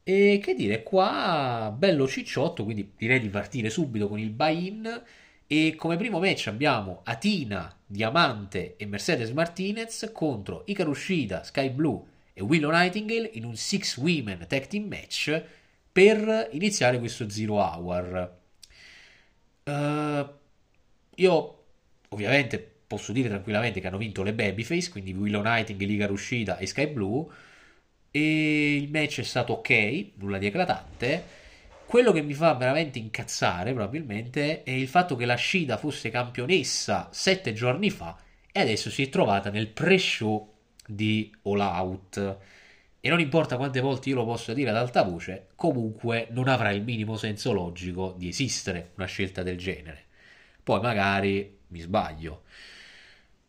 e 0.04 0.38
che 0.42 0.54
dire, 0.54 0.82
qua 0.82 1.75
bello 1.76 2.06
cicciotto, 2.06 2.62
quindi 2.64 2.92
direi 2.96 3.20
di 3.20 3.30
partire 3.30 3.70
subito 3.70 4.06
con 4.06 4.18
il 4.18 4.30
buy-in. 4.30 5.02
E 5.46 5.75
come 5.76 5.96
primo 5.96 6.20
match 6.20 6.46
abbiamo 6.49 7.00
Atina, 7.04 7.75
Diamante 7.87 8.76
e 8.76 8.87
Mercedes 8.87 9.30
Martinez 9.30 10.11
contro 10.12 10.62
Ikarushida, 10.66 11.42
Sky 11.44 11.70
Blue 11.70 12.02
e 12.32 12.42
Willow 12.42 12.70
Nightingale 12.70 13.30
in 13.34 13.44
un 13.44 13.56
Six 13.56 13.96
Women 13.96 14.46
Tag 14.49 14.66
Team 14.66 14.87
match 14.88 15.42
per 15.92 16.49
iniziare 16.52 16.99
questo 16.99 17.28
Zero 17.28 17.61
Hour. 17.61 18.37
Uh, 19.64 20.28
io 21.16 21.64
ovviamente 22.08 22.58
posso 22.87 23.12
dire 23.12 23.28
tranquillamente 23.28 23.80
che 23.80 23.87
hanno 23.87 23.99
vinto 23.99 24.23
le 24.23 24.34
Babyface, 24.34 24.90
quindi 24.90 25.12
Willow 25.12 25.42
Nightingale, 25.42 25.92
Ikarushida 25.92 26.58
e 26.58 26.66
Sky 26.66 26.88
Blue 26.88 27.26
e 28.16 28.76
il 28.76 28.90
match 28.90 29.18
è 29.18 29.25
stato 29.25 29.54
ok, 29.54 30.11
nulla 30.18 30.38
di 30.38 30.47
eclatante. 30.47 31.25
Quello 31.85 32.12
che 32.12 32.23
mi 32.23 32.33
fa 32.33 32.54
veramente 32.54 33.00
incazzare 33.00 33.73
probabilmente 33.73 34.62
è 34.62 34.71
il 34.71 34.87
fatto 34.87 35.16
che 35.16 35.25
la 35.25 35.37
Shida 35.37 35.78
fosse 35.78 36.11
campionessa 36.11 37.09
sette 37.11 37.52
giorni 37.52 37.90
fa 37.90 38.16
e 38.52 38.61
adesso 38.61 38.88
si 38.88 39.02
è 39.02 39.09
trovata 39.09 39.50
nel 39.50 39.66
pre-show 39.66 40.49
di 40.87 41.35
All 41.42 41.59
Out. 41.59 42.38
E 43.00 43.09
non 43.09 43.18
importa 43.18 43.56
quante 43.56 43.80
volte 43.80 44.11
io 44.11 44.14
lo 44.14 44.25
possa 44.25 44.54
dire 44.54 44.71
ad 44.71 44.76
alta 44.76 45.02
voce, 45.02 45.49
comunque 45.56 46.28
non 46.30 46.47
avrà 46.47 46.71
il 46.71 46.85
minimo 46.85 47.16
senso 47.16 47.52
logico 47.52 48.14
di 48.16 48.28
esistere 48.28 48.92
una 48.94 49.06
scelta 49.06 49.42
del 49.42 49.59
genere. 49.59 50.04
Poi 50.62 50.80
magari 50.80 51.59
mi 51.66 51.80
sbaglio. 51.80 52.42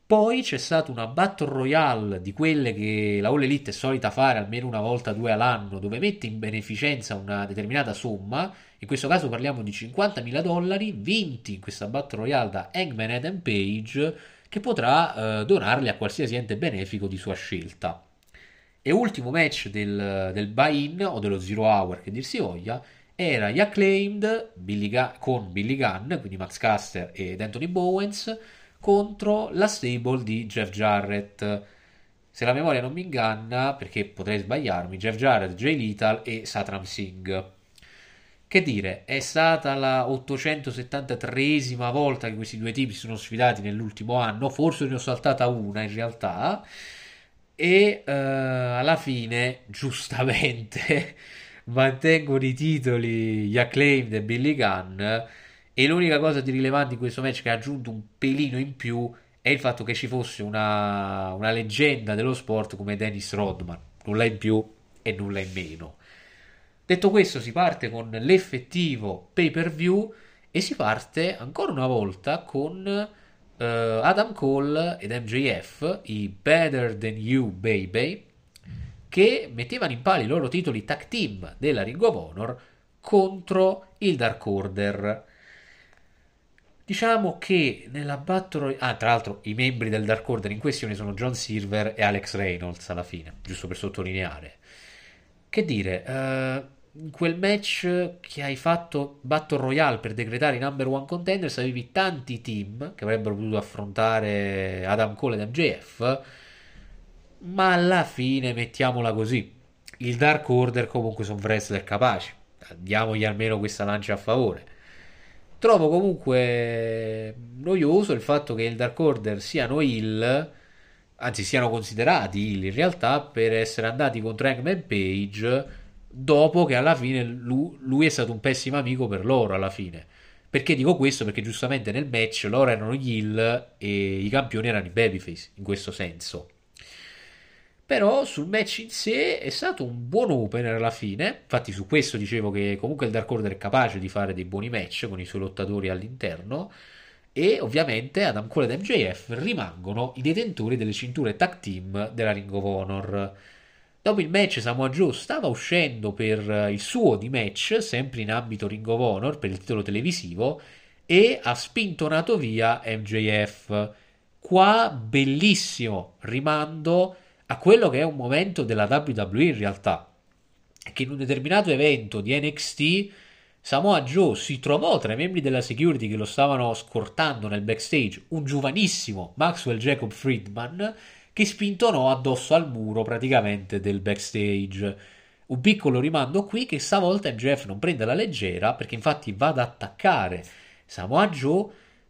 Poi 0.07 0.43
c'è 0.43 0.57
stata 0.59 0.91
una 0.91 1.07
Battle 1.07 1.47
Royale 1.47 2.21
di 2.21 2.31
quelle 2.31 2.75
che 2.75 3.17
la 3.19 3.29
All 3.29 3.41
Elite 3.41 3.71
è 3.71 3.73
solita 3.73 4.11
fare 4.11 4.37
almeno 4.37 4.67
una 4.67 4.79
volta 4.79 5.13
due 5.13 5.31
all'anno, 5.31 5.79
dove 5.79 5.97
mette 5.97 6.27
in 6.27 6.37
beneficenza 6.37 7.15
una 7.15 7.47
determinata 7.47 7.91
somma, 7.91 8.53
in 8.77 8.85
questo 8.87 9.07
caso 9.07 9.29
parliamo 9.29 9.63
di 9.63 9.71
50.000 9.71 10.41
dollari, 10.41 10.91
vinti 10.91 11.55
in 11.55 11.59
questa 11.59 11.87
Battle 11.87 12.19
Royale 12.19 12.49
da 12.51 12.69
Hangman 12.71 13.09
Adam 13.09 13.39
Page, 13.39 14.15
che 14.47 14.59
potrà 14.59 15.39
eh, 15.39 15.45
donarli 15.45 15.89
a 15.89 15.95
qualsiasi 15.95 16.35
ente 16.35 16.55
benefico 16.55 17.07
di 17.07 17.17
sua 17.17 17.33
scelta. 17.33 18.05
E 18.83 18.91
ultimo 18.91 19.31
match 19.31 19.69
del, 19.69 20.29
del 20.35 20.47
buy-in 20.47 21.03
o 21.03 21.17
dello 21.17 21.39
Zero 21.39 21.63
Hour, 21.63 22.01
che 22.01 22.11
dir 22.11 22.23
si 22.23 22.37
voglia, 22.37 22.79
era 23.15 23.49
gli 23.49 23.59
Acclaimed 23.59 24.51
Billy 24.53 24.87
Gun- 24.87 25.13
con 25.17 25.51
Billy 25.51 25.75
Gunn, 25.75 26.19
quindi 26.19 26.37
Max 26.37 26.59
Caster 26.59 27.09
ed 27.11 27.41
Anthony 27.41 27.67
Bowens, 27.67 28.37
contro 28.85 29.49
la 29.51 29.65
stable 29.65 30.21
di 30.21 30.45
Jeff 30.45 30.69
Jarrett. 30.69 31.63
Se 32.29 32.45
la 32.45 32.53
memoria 32.53 32.81
non 32.81 32.93
mi 32.93 33.01
inganna, 33.01 33.73
perché 33.73 34.05
potrei 34.05 34.37
sbagliarmi, 34.37 34.97
Jeff 34.97 35.15
Jarrett, 35.15 35.55
Jay 35.55 35.75
Lethal 35.75 36.21
e 36.23 36.45
Satram 36.45 36.83
Singh. 36.83 37.45
Che 38.47 38.61
dire, 38.61 39.03
è 39.05 39.19
stata 39.21 39.73
la 39.73 40.07
873esima 40.07 41.91
volta 41.91 42.29
che 42.29 42.35
questi 42.35 42.59
due 42.59 42.71
tipi 42.73 42.93
sono 42.93 43.15
sfidati 43.15 43.63
nell'ultimo 43.63 44.19
anno, 44.19 44.49
forse 44.49 44.85
ne 44.85 44.93
ho 44.93 44.99
saltata 44.99 45.47
una 45.47 45.81
in 45.81 45.91
realtà, 45.91 46.63
e 47.55 48.03
uh, 48.05 48.11
alla 48.11 48.97
fine, 48.97 49.61
giustamente, 49.65 51.15
mantengono 51.73 52.45
i 52.45 52.53
titoli 52.53 53.47
gli 53.47 53.57
acclaimed 53.57 54.13
e 54.13 54.21
Billy 54.21 54.53
Gunn 54.53 55.01
e 55.77 55.87
l'unica 55.87 56.19
cosa 56.19 56.39
di 56.39 56.51
rilevante 56.51 56.93
in 56.93 56.99
questo 56.99 57.21
match 57.21 57.41
che 57.41 57.49
ha 57.49 57.53
aggiunto 57.53 57.89
un 57.89 58.01
pelino 58.17 58.57
in 58.57 58.77
più 58.77 59.11
è 59.41 59.49
il 59.49 59.59
fatto 59.59 59.83
che 59.83 59.93
ci 59.93 60.07
fosse 60.07 60.41
una, 60.41 61.33
una 61.33 61.51
leggenda 61.51 62.15
dello 62.15 62.33
sport 62.33 62.77
come 62.77 62.95
Dennis 62.95 63.33
Rodman. 63.33 63.77
Nulla 64.05 64.23
in 64.23 64.37
più 64.37 64.65
e 65.01 65.11
nulla 65.11 65.41
in 65.41 65.51
meno. 65.53 65.97
Detto 66.85 67.09
questo, 67.09 67.41
si 67.41 67.51
parte 67.51 67.89
con 67.89 68.09
l'effettivo 68.09 69.31
pay 69.33 69.51
per 69.51 69.69
view 69.69 70.13
e 70.49 70.61
si 70.61 70.75
parte 70.75 71.35
ancora 71.35 71.73
una 71.73 71.87
volta 71.87 72.43
con 72.43 72.85
uh, 73.57 73.63
Adam 73.63 74.33
Cole 74.33 74.97
ed 74.99 75.11
MJF, 75.11 76.03
i 76.03 76.29
Better 76.29 76.95
Than 76.95 77.17
You 77.17 77.51
Baby, 77.51 78.25
che 79.09 79.51
mettevano 79.53 79.91
in 79.91 80.01
pali 80.01 80.23
i 80.23 80.27
loro 80.27 80.47
titoli 80.47 80.85
tag 80.85 81.09
team 81.09 81.55
della 81.57 81.83
Ring 81.83 82.01
of 82.01 82.15
Honor 82.15 82.61
contro 83.01 83.95
il 83.97 84.15
Dark 84.15 84.45
Order. 84.45 85.33
Diciamo 86.85 87.39
che 87.39 87.87
nella 87.91 88.17
Battle 88.17 88.59
Royale... 88.59 88.79
Ah, 88.79 88.93
tra 88.93 89.09
l'altro 89.09 89.39
i 89.45 89.55
membri 89.55 89.89
del 89.89 90.05
Dark 90.05 90.29
Order 90.29 90.51
in 90.51 90.59
questione 90.59 90.93
sono 90.93 91.13
John 91.13 91.33
Silver 91.33 91.93
e 91.95 92.03
Alex 92.03 92.35
Reynolds 92.35 92.87
alla 92.89 93.01
fine, 93.01 93.37
giusto 93.41 93.65
per 93.65 93.75
sottolineare. 93.75 94.57
Che 95.49 95.65
dire, 95.65 96.03
uh, 96.05 96.99
in 97.01 97.09
quel 97.09 97.39
match 97.39 98.19
che 98.19 98.43
hai 98.43 98.55
fatto 98.55 99.17
Battle 99.21 99.57
Royale 99.57 99.97
per 99.97 100.13
decretare 100.13 100.57
i 100.57 100.59
number 100.59 100.87
one 100.87 101.07
contenders 101.07 101.57
avevi 101.57 101.91
tanti 101.91 102.39
team 102.39 102.93
che 102.93 103.03
avrebbero 103.03 103.35
potuto 103.35 103.57
affrontare 103.57 104.85
Adam 104.85 105.15
Cole 105.15 105.35
ed 105.35 105.49
MJF 105.49 106.21
ma 107.39 107.73
alla 107.73 108.03
fine 108.03 108.53
mettiamola 108.53 109.11
così 109.11 109.53
il 109.97 110.15
Dark 110.15 110.47
Order 110.47 110.87
comunque 110.87 111.25
sono 111.25 111.39
wrestler 111.41 111.83
capaci 111.83 112.31
diamogli 112.77 113.25
almeno 113.25 113.59
questa 113.59 113.83
lancia 113.83 114.13
a 114.13 114.17
favore 114.17 114.73
trovo 115.59 115.89
comunque 115.89 117.35
noioso 117.57 118.13
il 118.13 118.21
fatto 118.21 118.55
che 118.55 118.63
il 118.63 118.75
Dark 118.75 118.99
Order 118.99 119.41
siano 119.41 119.81
il 119.81 120.51
anzi 121.17 121.43
siano 121.43 121.69
considerati 121.69 122.51
il 122.51 122.65
in 122.65 122.73
realtà 122.73 123.21
per 123.21 123.53
essere 123.53 123.87
andati 123.87 124.19
contro 124.21 124.47
Hangman 124.47 124.83
Page 124.85 125.65
dopo 126.17 126.65
che 126.65 126.75
alla 126.75 126.95
fine 126.95 127.23
lui, 127.23 127.77
lui, 127.81 128.05
è 128.05 128.09
stato 128.09 128.31
un 128.31 128.39
pessimo 128.39 128.77
amico 128.77 129.07
per 129.07 129.25
loro 129.25 129.53
alla 129.53 129.69
fine. 129.69 130.05
Perché 130.49 130.75
dico 130.75 130.95
questo? 130.95 131.25
Perché 131.25 131.41
giustamente 131.41 131.91
nel 131.91 132.07
match 132.09 132.47
loro 132.49 132.69
erano 132.71 132.93
gli 132.93 133.17
heel 133.17 133.73
e 133.77 134.19
i 134.19 134.29
campioni 134.29 134.69
erano 134.69 134.85
i 134.85 134.89
babyface, 134.89 135.51
in 135.55 135.63
questo 135.63 135.91
senso. 135.91 136.47
Però 137.85 138.25
sul 138.25 138.47
match 138.47 138.79
in 138.79 138.89
sé 138.89 139.37
è 139.37 139.49
stato 139.49 139.83
un 139.83 140.09
buon 140.09 140.31
opener 140.31 140.73
alla 140.73 140.89
fine. 140.89 141.41
Infatti 141.43 141.71
su 141.71 141.85
questo 141.85 142.17
dicevo 142.17 142.49
che 142.49 142.77
comunque 142.79 143.05
il 143.05 143.11
Dark 143.11 143.29
Order 143.29 143.51
è 143.51 143.57
capace 143.57 143.99
di 143.99 144.09
fare 144.09 144.33
dei 144.33 144.45
buoni 144.45 144.69
match 144.69 145.07
con 145.07 145.19
i 145.19 145.25
suoi 145.25 145.41
lottatori 145.41 145.89
all'interno. 145.89 146.71
E 147.31 147.59
ovviamente 147.59 148.23
Adam 148.23 148.47
Cole 148.47 148.73
ed 148.73 148.79
MJF 148.79 149.35
rimangono 149.37 150.13
i 150.15 150.21
detentori 150.21 150.77
delle 150.77 150.93
cinture 150.93 151.35
tag 151.35 151.59
team 151.59 152.11
della 152.11 152.31
Ring 152.31 152.51
of 152.51 152.63
Honor. 152.63 153.33
Dopo 154.01 154.21
il 154.21 154.29
match 154.29 154.61
Samoa 154.61 154.89
Joe 154.89 155.13
stava 155.13 155.47
uscendo 155.47 156.11
per 156.13 156.49
eh, 156.49 156.71
il 156.71 156.79
suo 156.79 157.15
di 157.17 157.29
match, 157.29 157.81
sempre 157.81 158.21
in 158.21 158.31
ambito 158.31 158.67
Ring 158.67 158.87
of 158.87 158.99
Honor, 158.99 159.37
per 159.37 159.49
il 159.49 159.57
titolo 159.57 159.81
televisivo, 159.81 160.61
e 161.05 161.39
ha 161.41 161.53
spintonato 161.53 162.37
via 162.37 162.81
MJF. 162.85 163.91
Qua 164.39 164.89
bellissimo 164.89 166.13
rimando 166.21 167.15
a 167.47 167.57
quello 167.57 167.89
che 167.89 167.99
è 167.99 168.03
un 168.03 168.15
momento 168.15 168.63
della 168.63 168.87
WWE 168.89 169.43
in 169.43 169.57
realtà, 169.57 170.11
che 170.93 171.03
in 171.03 171.11
un 171.11 171.17
determinato 171.17 171.69
evento 171.69 172.21
di 172.21 172.39
NXT 172.39 173.11
Samoa 173.65 174.03
Joe 174.03 174.35
si 174.35 174.59
trovò 174.59 174.99
tra 174.99 175.13
i 175.13 175.15
membri 175.15 175.41
della 175.41 175.59
security 175.59 176.07
che 176.07 176.17
lo 176.17 176.25
stavano 176.25 176.75
scortando 176.75 177.47
nel 177.47 177.61
backstage 177.61 178.25
un 178.27 178.45
giovanissimo 178.45 179.33
Maxwell 179.37 179.77
Jacob 179.77 180.11
Friedman 180.11 180.95
che 181.33 181.45
spintonò 181.45 182.11
addosso 182.11 182.53
al 182.53 182.69
muro 182.69 183.01
praticamente 183.01 183.79
del 183.79 184.01
backstage. 184.01 184.97
Un 185.47 185.61
piccolo 185.61 185.99
rimando 185.99 186.45
qui 186.45 186.67
che 186.67 186.77
stavolta 186.77 187.31
MJF 187.31 187.65
non 187.65 187.79
prende 187.79 188.05
la 188.05 188.13
leggera 188.13 188.75
perché 188.75 188.93
infatti 188.93 189.31
va 189.31 189.47
ad 189.47 189.57
attaccare 189.57 190.45
Samoa 190.85 191.27
Joe, 191.29 191.65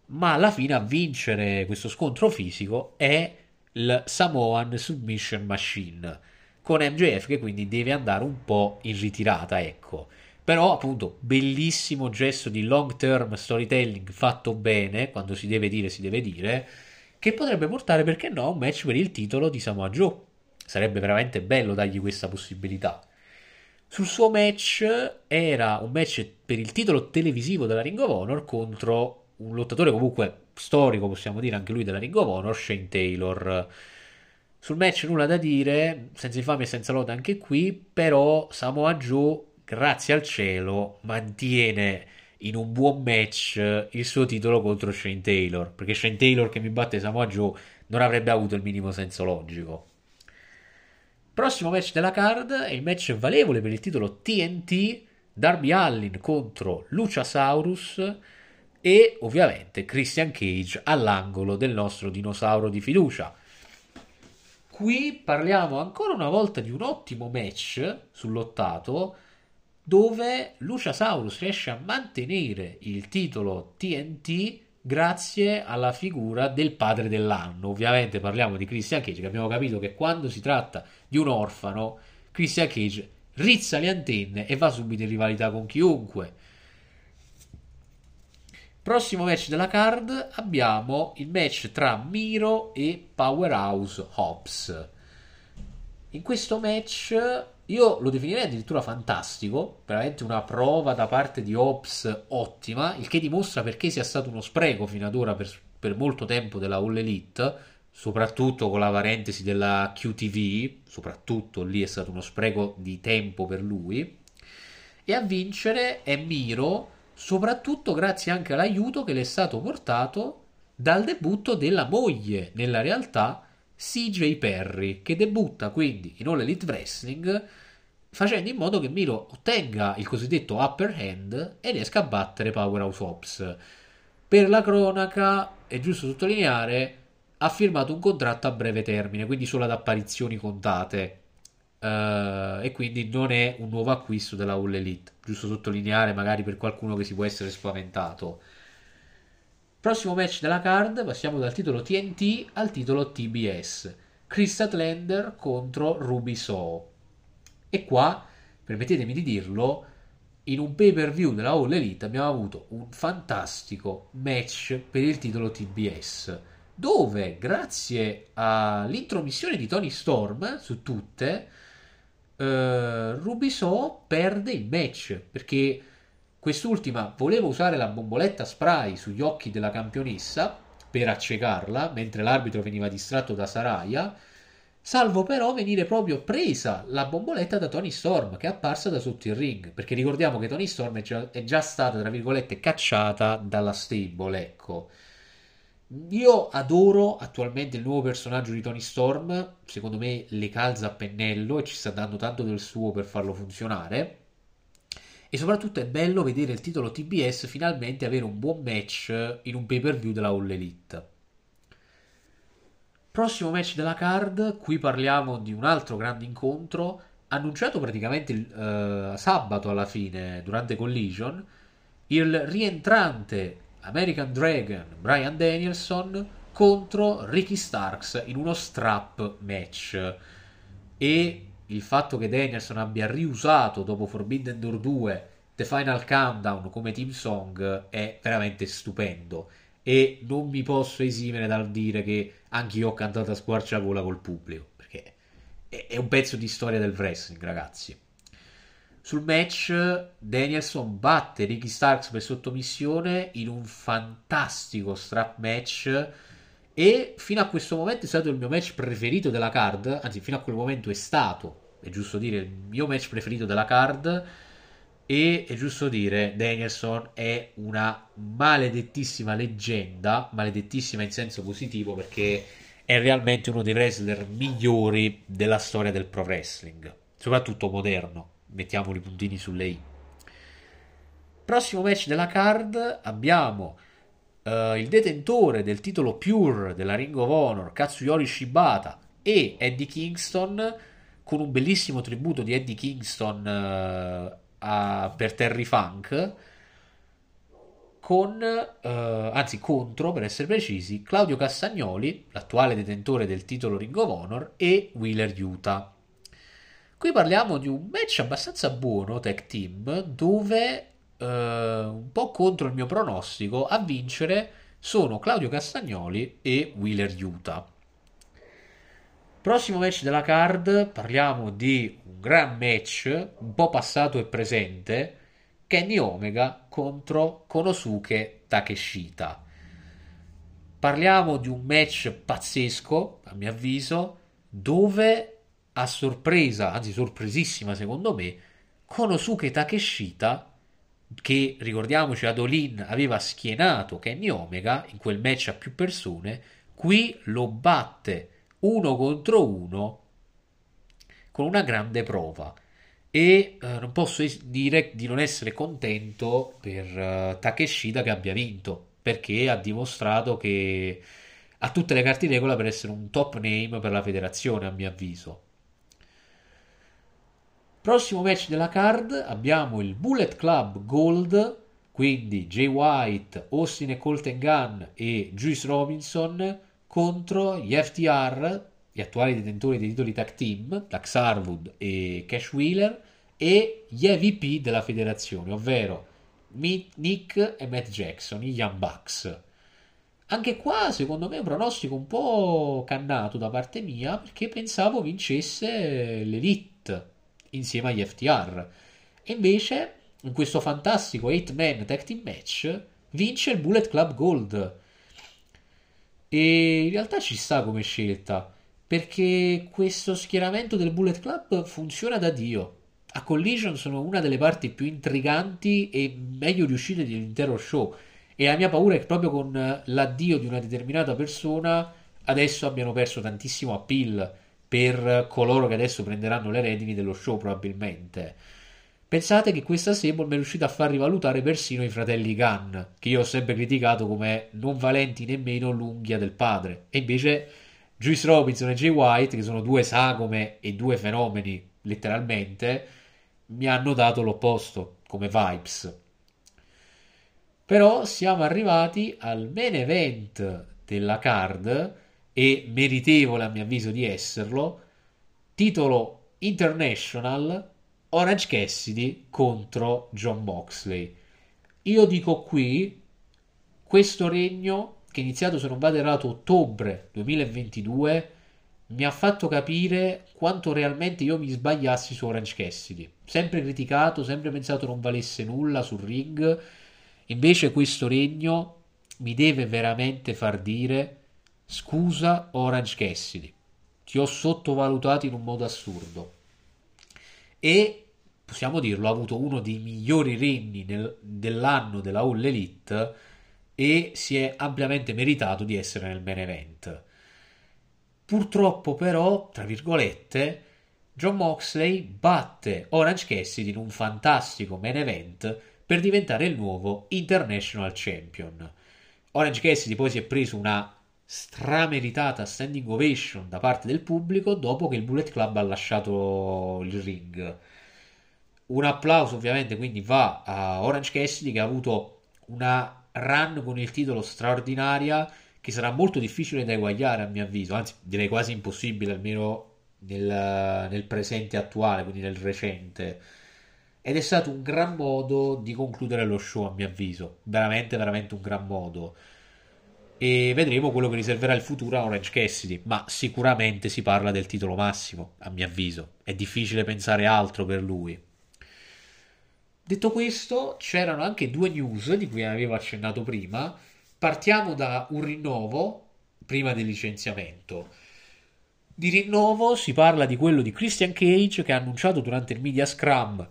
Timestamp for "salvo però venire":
184.79-185.85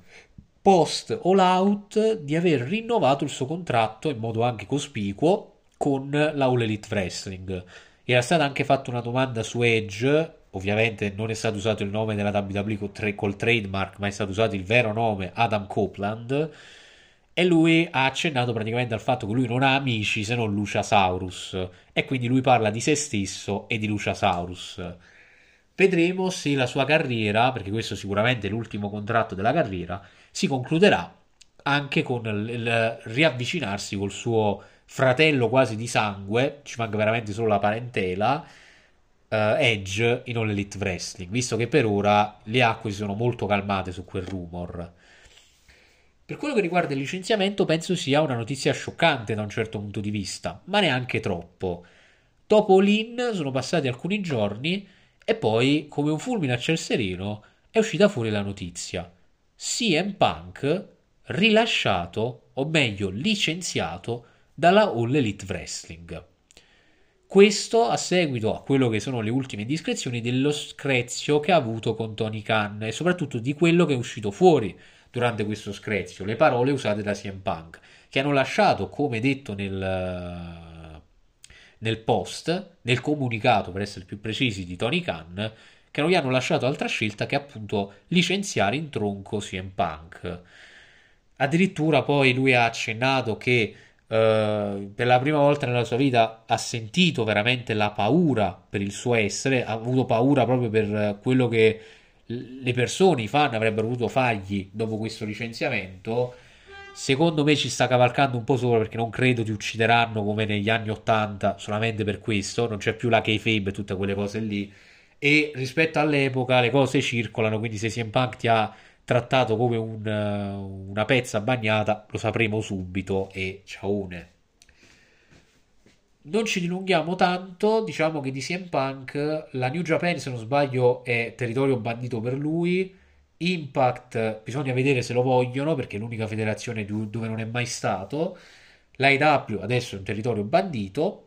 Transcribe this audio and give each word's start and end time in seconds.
post 0.64 1.20
all 1.24 1.38
out 1.40 2.20
di 2.20 2.34
aver 2.34 2.62
rinnovato 2.62 3.22
il 3.22 3.28
suo 3.28 3.44
contratto 3.44 4.08
in 4.08 4.16
modo 4.16 4.42
anche 4.42 4.64
cospicuo 4.64 5.53
con 5.84 6.08
la 6.08 6.46
All 6.46 6.62
Elite 6.62 6.88
Wrestling. 6.90 7.62
Era 8.04 8.22
stata 8.22 8.42
anche 8.42 8.64
fatta 8.64 8.88
una 8.88 9.02
domanda 9.02 9.42
su 9.42 9.60
Edge, 9.60 10.32
ovviamente 10.52 11.12
non 11.14 11.28
è 11.28 11.34
stato 11.34 11.58
usato 11.58 11.82
il 11.82 11.90
nome 11.90 12.14
della 12.14 12.30
WWE 12.30 13.14
col 13.14 13.36
trademark, 13.36 13.98
ma 13.98 14.06
è 14.06 14.10
stato 14.10 14.30
usato 14.30 14.54
il 14.54 14.64
vero 14.64 14.94
nome 14.94 15.30
Adam 15.34 15.66
Copeland. 15.66 16.50
E 17.34 17.44
lui 17.44 17.86
ha 17.90 18.06
accennato 18.06 18.54
praticamente 18.54 18.94
al 18.94 19.00
fatto 19.00 19.26
che 19.26 19.34
lui 19.34 19.46
non 19.46 19.62
ha 19.62 19.74
amici 19.74 20.24
se 20.24 20.34
non 20.34 20.54
Luciasaurus. 20.54 21.68
E 21.92 22.06
quindi 22.06 22.28
lui 22.28 22.40
parla 22.40 22.70
di 22.70 22.80
se 22.80 22.94
stesso 22.94 23.68
e 23.68 23.76
di 23.76 23.86
Luciasaurus. 23.86 24.80
Vedremo 25.76 26.30
se 26.30 26.54
la 26.54 26.66
sua 26.66 26.86
carriera, 26.86 27.52
perché 27.52 27.70
questo 27.70 27.94
sicuramente 27.94 28.46
è 28.46 28.50
l'ultimo 28.50 28.88
contratto 28.88 29.34
della 29.34 29.52
carriera, 29.52 30.02
si 30.30 30.46
concluderà 30.46 31.14
anche 31.64 32.02
con 32.02 32.24
il 32.24 32.98
riavvicinarsi 33.02 33.96
col 33.96 34.10
suo 34.10 34.62
fratello 34.84 35.48
quasi 35.48 35.76
di 35.76 35.86
sangue, 35.86 36.60
ci 36.62 36.76
manca 36.78 36.96
veramente 36.96 37.32
solo 37.32 37.48
la 37.48 37.58
parentela, 37.58 38.46
uh, 39.28 39.34
Edge 39.58 40.22
in 40.24 40.36
All 40.36 40.50
Elite 40.50 40.78
Wrestling, 40.78 41.30
visto 41.30 41.56
che 41.56 41.66
per 41.68 41.86
ora 41.86 42.38
le 42.44 42.62
acque 42.62 42.90
si 42.90 42.98
sono 42.98 43.14
molto 43.14 43.46
calmate 43.46 43.92
su 43.92 44.04
quel 44.04 44.24
rumor. 44.24 44.92
Per 46.26 46.36
quello 46.38 46.54
che 46.54 46.62
riguarda 46.62 46.94
il 46.94 47.00
licenziamento, 47.00 47.64
penso 47.64 47.94
sia 47.94 48.22
una 48.22 48.34
notizia 48.34 48.72
scioccante 48.72 49.34
da 49.34 49.42
un 49.42 49.50
certo 49.50 49.78
punto 49.78 50.00
di 50.00 50.10
vista, 50.10 50.60
ma 50.64 50.80
neanche 50.80 51.20
troppo. 51.20 51.84
Dopo 52.46 52.80
Lin 52.80 53.30
sono 53.34 53.50
passati 53.50 53.88
alcuni 53.88 54.20
giorni 54.20 54.88
e 55.22 55.34
poi, 55.34 55.86
come 55.88 56.10
un 56.10 56.18
fulmine 56.18 56.54
a 56.54 56.58
ciel 56.58 56.78
sereno, 56.78 57.44
è 57.70 57.78
uscita 57.78 58.08
fuori 58.08 58.30
la 58.30 58.40
notizia. 58.40 59.10
CM 59.56 60.12
Punk 60.12 60.84
rilasciato, 61.24 62.50
o 62.54 62.64
meglio 62.66 63.10
licenziato, 63.10 64.26
dalla 64.54 64.84
All 64.84 65.14
Elite 65.14 65.44
Wrestling. 65.48 66.24
Questo 67.26 67.88
a 67.88 67.96
seguito 67.96 68.54
a 68.54 68.62
quello 68.62 68.88
che 68.88 69.00
sono 69.00 69.20
le 69.20 69.30
ultime 69.30 69.62
indiscrezioni 69.62 70.20
dello 70.20 70.52
screzio 70.52 71.40
che 71.40 71.50
ha 71.50 71.56
avuto 71.56 71.96
con 71.96 72.14
Tony 72.14 72.42
Khan 72.42 72.84
e 72.84 72.92
soprattutto 72.92 73.38
di 73.38 73.54
quello 73.54 73.86
che 73.86 73.94
è 73.94 73.96
uscito 73.96 74.30
fuori 74.30 74.78
durante 75.10 75.44
questo 75.44 75.72
screzio, 75.72 76.24
le 76.24 76.36
parole 76.36 76.70
usate 76.70 77.02
da 77.02 77.12
CM 77.12 77.40
Punk, 77.40 77.80
che 78.08 78.20
hanno 78.20 78.32
lasciato, 78.32 78.88
come 78.88 79.18
detto 79.18 79.54
nel, 79.54 81.00
nel 81.78 81.98
post, 81.98 82.76
nel 82.82 83.00
comunicato 83.00 83.72
per 83.72 83.82
essere 83.82 84.04
più 84.04 84.20
precisi 84.20 84.64
di 84.64 84.76
Tony 84.76 85.00
Khan, 85.00 85.52
che 85.90 86.00
non 86.00 86.10
gli 86.10 86.14
hanno 86.14 86.30
lasciato 86.30 86.66
altra 86.66 86.86
scelta 86.86 87.26
che 87.26 87.34
appunto 87.34 87.94
licenziare 88.08 88.76
in 88.76 88.90
tronco 88.90 89.38
CM 89.38 89.70
Punk. 89.74 90.40
Addirittura 91.36 92.02
poi 92.02 92.32
lui 92.32 92.54
ha 92.54 92.64
accennato 92.64 93.36
che 93.36 93.74
Uh, 94.14 94.92
per 94.94 95.06
la 95.08 95.18
prima 95.18 95.38
volta 95.38 95.66
nella 95.66 95.82
sua 95.82 95.96
vita 95.96 96.44
ha 96.46 96.56
sentito 96.56 97.24
veramente 97.24 97.74
la 97.74 97.90
paura 97.90 98.56
per 98.68 98.80
il 98.80 98.92
suo 98.92 99.14
essere, 99.14 99.64
ha 99.64 99.72
avuto 99.72 100.04
paura 100.04 100.44
proprio 100.44 100.70
per 100.70 101.18
quello 101.20 101.48
che 101.48 101.80
le 102.26 102.72
persone, 102.72 103.22
i 103.22 103.28
fan 103.28 103.54
avrebbero 103.54 103.88
voluto 103.88 104.06
fargli 104.06 104.68
dopo 104.72 104.98
questo 104.98 105.24
licenziamento. 105.24 106.34
Secondo 106.94 107.42
me 107.42 107.56
ci 107.56 107.68
sta 107.68 107.88
cavalcando 107.88 108.36
un 108.36 108.44
po' 108.44 108.56
sopra 108.56 108.78
perché 108.78 108.96
non 108.96 109.10
credo 109.10 109.42
ti 109.42 109.50
uccideranno 109.50 110.22
come 110.22 110.44
negli 110.44 110.70
anni 110.70 110.90
80 110.90 111.56
solamente 111.58 112.04
per 112.04 112.20
questo, 112.20 112.68
non 112.68 112.78
c'è 112.78 112.94
più 112.94 113.08
la 113.08 113.20
kayfabe 113.20 113.70
e 113.70 113.72
tutte 113.72 113.96
quelle 113.96 114.14
cose 114.14 114.38
lì. 114.38 114.72
E 115.18 115.50
rispetto 115.56 115.98
all'epoca 115.98 116.60
le 116.60 116.70
cose 116.70 117.00
circolano, 117.00 117.58
quindi 117.58 117.78
se 117.78 117.88
CM 117.88 118.10
Punk 118.10 118.36
ti 118.36 118.46
ha 118.46 118.72
trattato 119.04 119.56
come 119.56 119.76
un, 119.76 120.06
eh, 120.06 120.90
una 120.90 121.04
pezza 121.04 121.40
bagnata, 121.40 122.06
lo 122.10 122.18
sapremo 122.18 122.60
subito 122.60 123.30
e 123.32 123.62
ciaone. 123.64 124.32
Non 126.26 126.46
ci 126.46 126.60
dilunghiamo 126.60 127.14
tanto, 127.16 127.84
diciamo 127.84 128.20
che 128.20 128.30
di 128.30 128.40
CM 128.40 128.68
Punk 128.68 129.48
la 129.52 129.68
New 129.68 129.82
Japan, 129.82 130.18
se 130.18 130.30
non 130.30 130.38
sbaglio, 130.38 131.04
è 131.04 131.34
territorio 131.36 131.76
bandito 131.76 132.20
per 132.20 132.34
lui. 132.34 132.94
Impact 133.36 134.40
bisogna 134.42 134.72
vedere 134.72 135.02
se 135.02 135.12
lo 135.12 135.22
vogliono 135.22 135.74
perché 135.74 135.96
è 135.96 135.98
l'unica 135.98 136.26
federazione 136.26 136.84
dove 136.86 137.28
non 137.28 137.40
è 137.40 137.44
mai 137.44 137.66
stato. 137.66 138.38
L'AEW 138.96 139.60
adesso 139.60 139.96
è 139.96 139.98
un 139.98 140.04
territorio 140.04 140.44
bandito. 140.44 141.20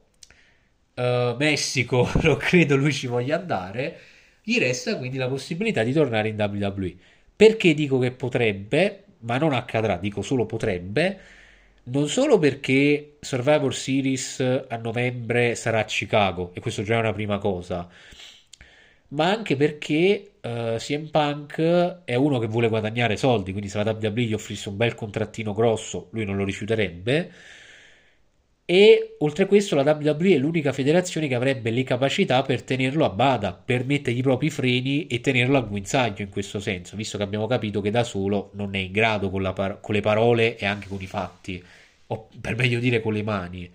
Uh, 0.95 1.35
Messico 1.37 2.09
non 2.23 2.37
credo 2.37 2.75
lui 2.75 2.91
ci 2.91 3.05
voglia 3.07 3.37
andare. 3.37 3.99
Gli 4.41 4.57
resta 4.57 4.97
quindi 4.97 5.17
la 5.17 5.27
possibilità 5.27 5.83
di 5.83 5.93
tornare 5.93 6.29
in 6.29 6.35
WWE. 6.39 6.95
Perché 7.37 7.73
dico 7.73 7.99
che 7.99 8.11
potrebbe, 8.11 9.03
ma 9.19 9.37
non 9.37 9.53
accadrà, 9.53 9.97
dico 9.97 10.21
solo 10.21 10.45
potrebbe, 10.45 11.19
non 11.83 12.09
solo 12.09 12.37
perché 12.39 13.17
Survivor 13.21 13.73
Series 13.73 14.39
a 14.67 14.75
novembre 14.77 15.55
sarà 15.55 15.79
a 15.79 15.85
Chicago, 15.85 16.51
e 16.53 16.59
questo 16.59 16.83
già 16.83 16.95
è 16.95 16.99
una 16.99 17.13
prima 17.13 17.37
cosa, 17.37 17.87
ma 19.09 19.29
anche 19.31 19.55
perché 19.55 20.31
uh, 20.41 20.75
CM 20.77 21.09
Punk 21.09 22.01
è 22.03 22.15
uno 22.15 22.39
che 22.39 22.47
vuole 22.47 22.67
guadagnare 22.67 23.15
soldi, 23.15 23.51
quindi 23.51 23.69
se 23.69 23.81
la 23.81 23.91
WWE 23.91 24.21
gli 24.23 24.33
offrisse 24.33 24.69
un 24.69 24.75
bel 24.77 24.95
contrattino 24.95 25.53
grosso, 25.53 26.09
lui 26.11 26.25
non 26.25 26.35
lo 26.35 26.43
rifiuterebbe 26.43 27.31
e 28.69 29.15
oltre 29.19 29.45
a 29.45 29.47
questo 29.47 29.75
la 29.75 29.97
WWE 29.97 30.35
è 30.35 30.37
l'unica 30.37 30.73
federazione 30.73 31.29
che 31.29 31.35
avrebbe 31.35 31.71
le 31.71 31.83
capacità 31.83 32.41
per 32.41 32.63
tenerlo 32.63 33.05
a 33.05 33.09
bada, 33.09 33.53
per 33.53 33.85
mettergli 33.85 34.17
i 34.17 34.21
propri 34.21 34.49
freni 34.49 35.07
e 35.07 35.21
tenerlo 35.21 35.57
a 35.57 35.61
guinzaglio 35.61 36.21
in 36.21 36.27
questo 36.27 36.59
senso, 36.59 36.97
visto 36.97 37.15
che 37.15 37.23
abbiamo 37.23 37.47
capito 37.47 37.79
che 37.79 37.91
da 37.91 38.03
solo 38.03 38.49
non 38.55 38.75
è 38.75 38.79
in 38.79 38.91
grado 38.91 39.29
con, 39.29 39.49
par- 39.55 39.79
con 39.79 39.95
le 39.95 40.01
parole 40.01 40.57
e 40.57 40.65
anche 40.65 40.89
con 40.89 41.01
i 41.01 41.07
fatti, 41.07 41.63
o 42.07 42.27
per 42.41 42.57
meglio 42.57 42.81
dire 42.81 42.99
con 42.99 43.13
le 43.13 43.23
mani. 43.23 43.71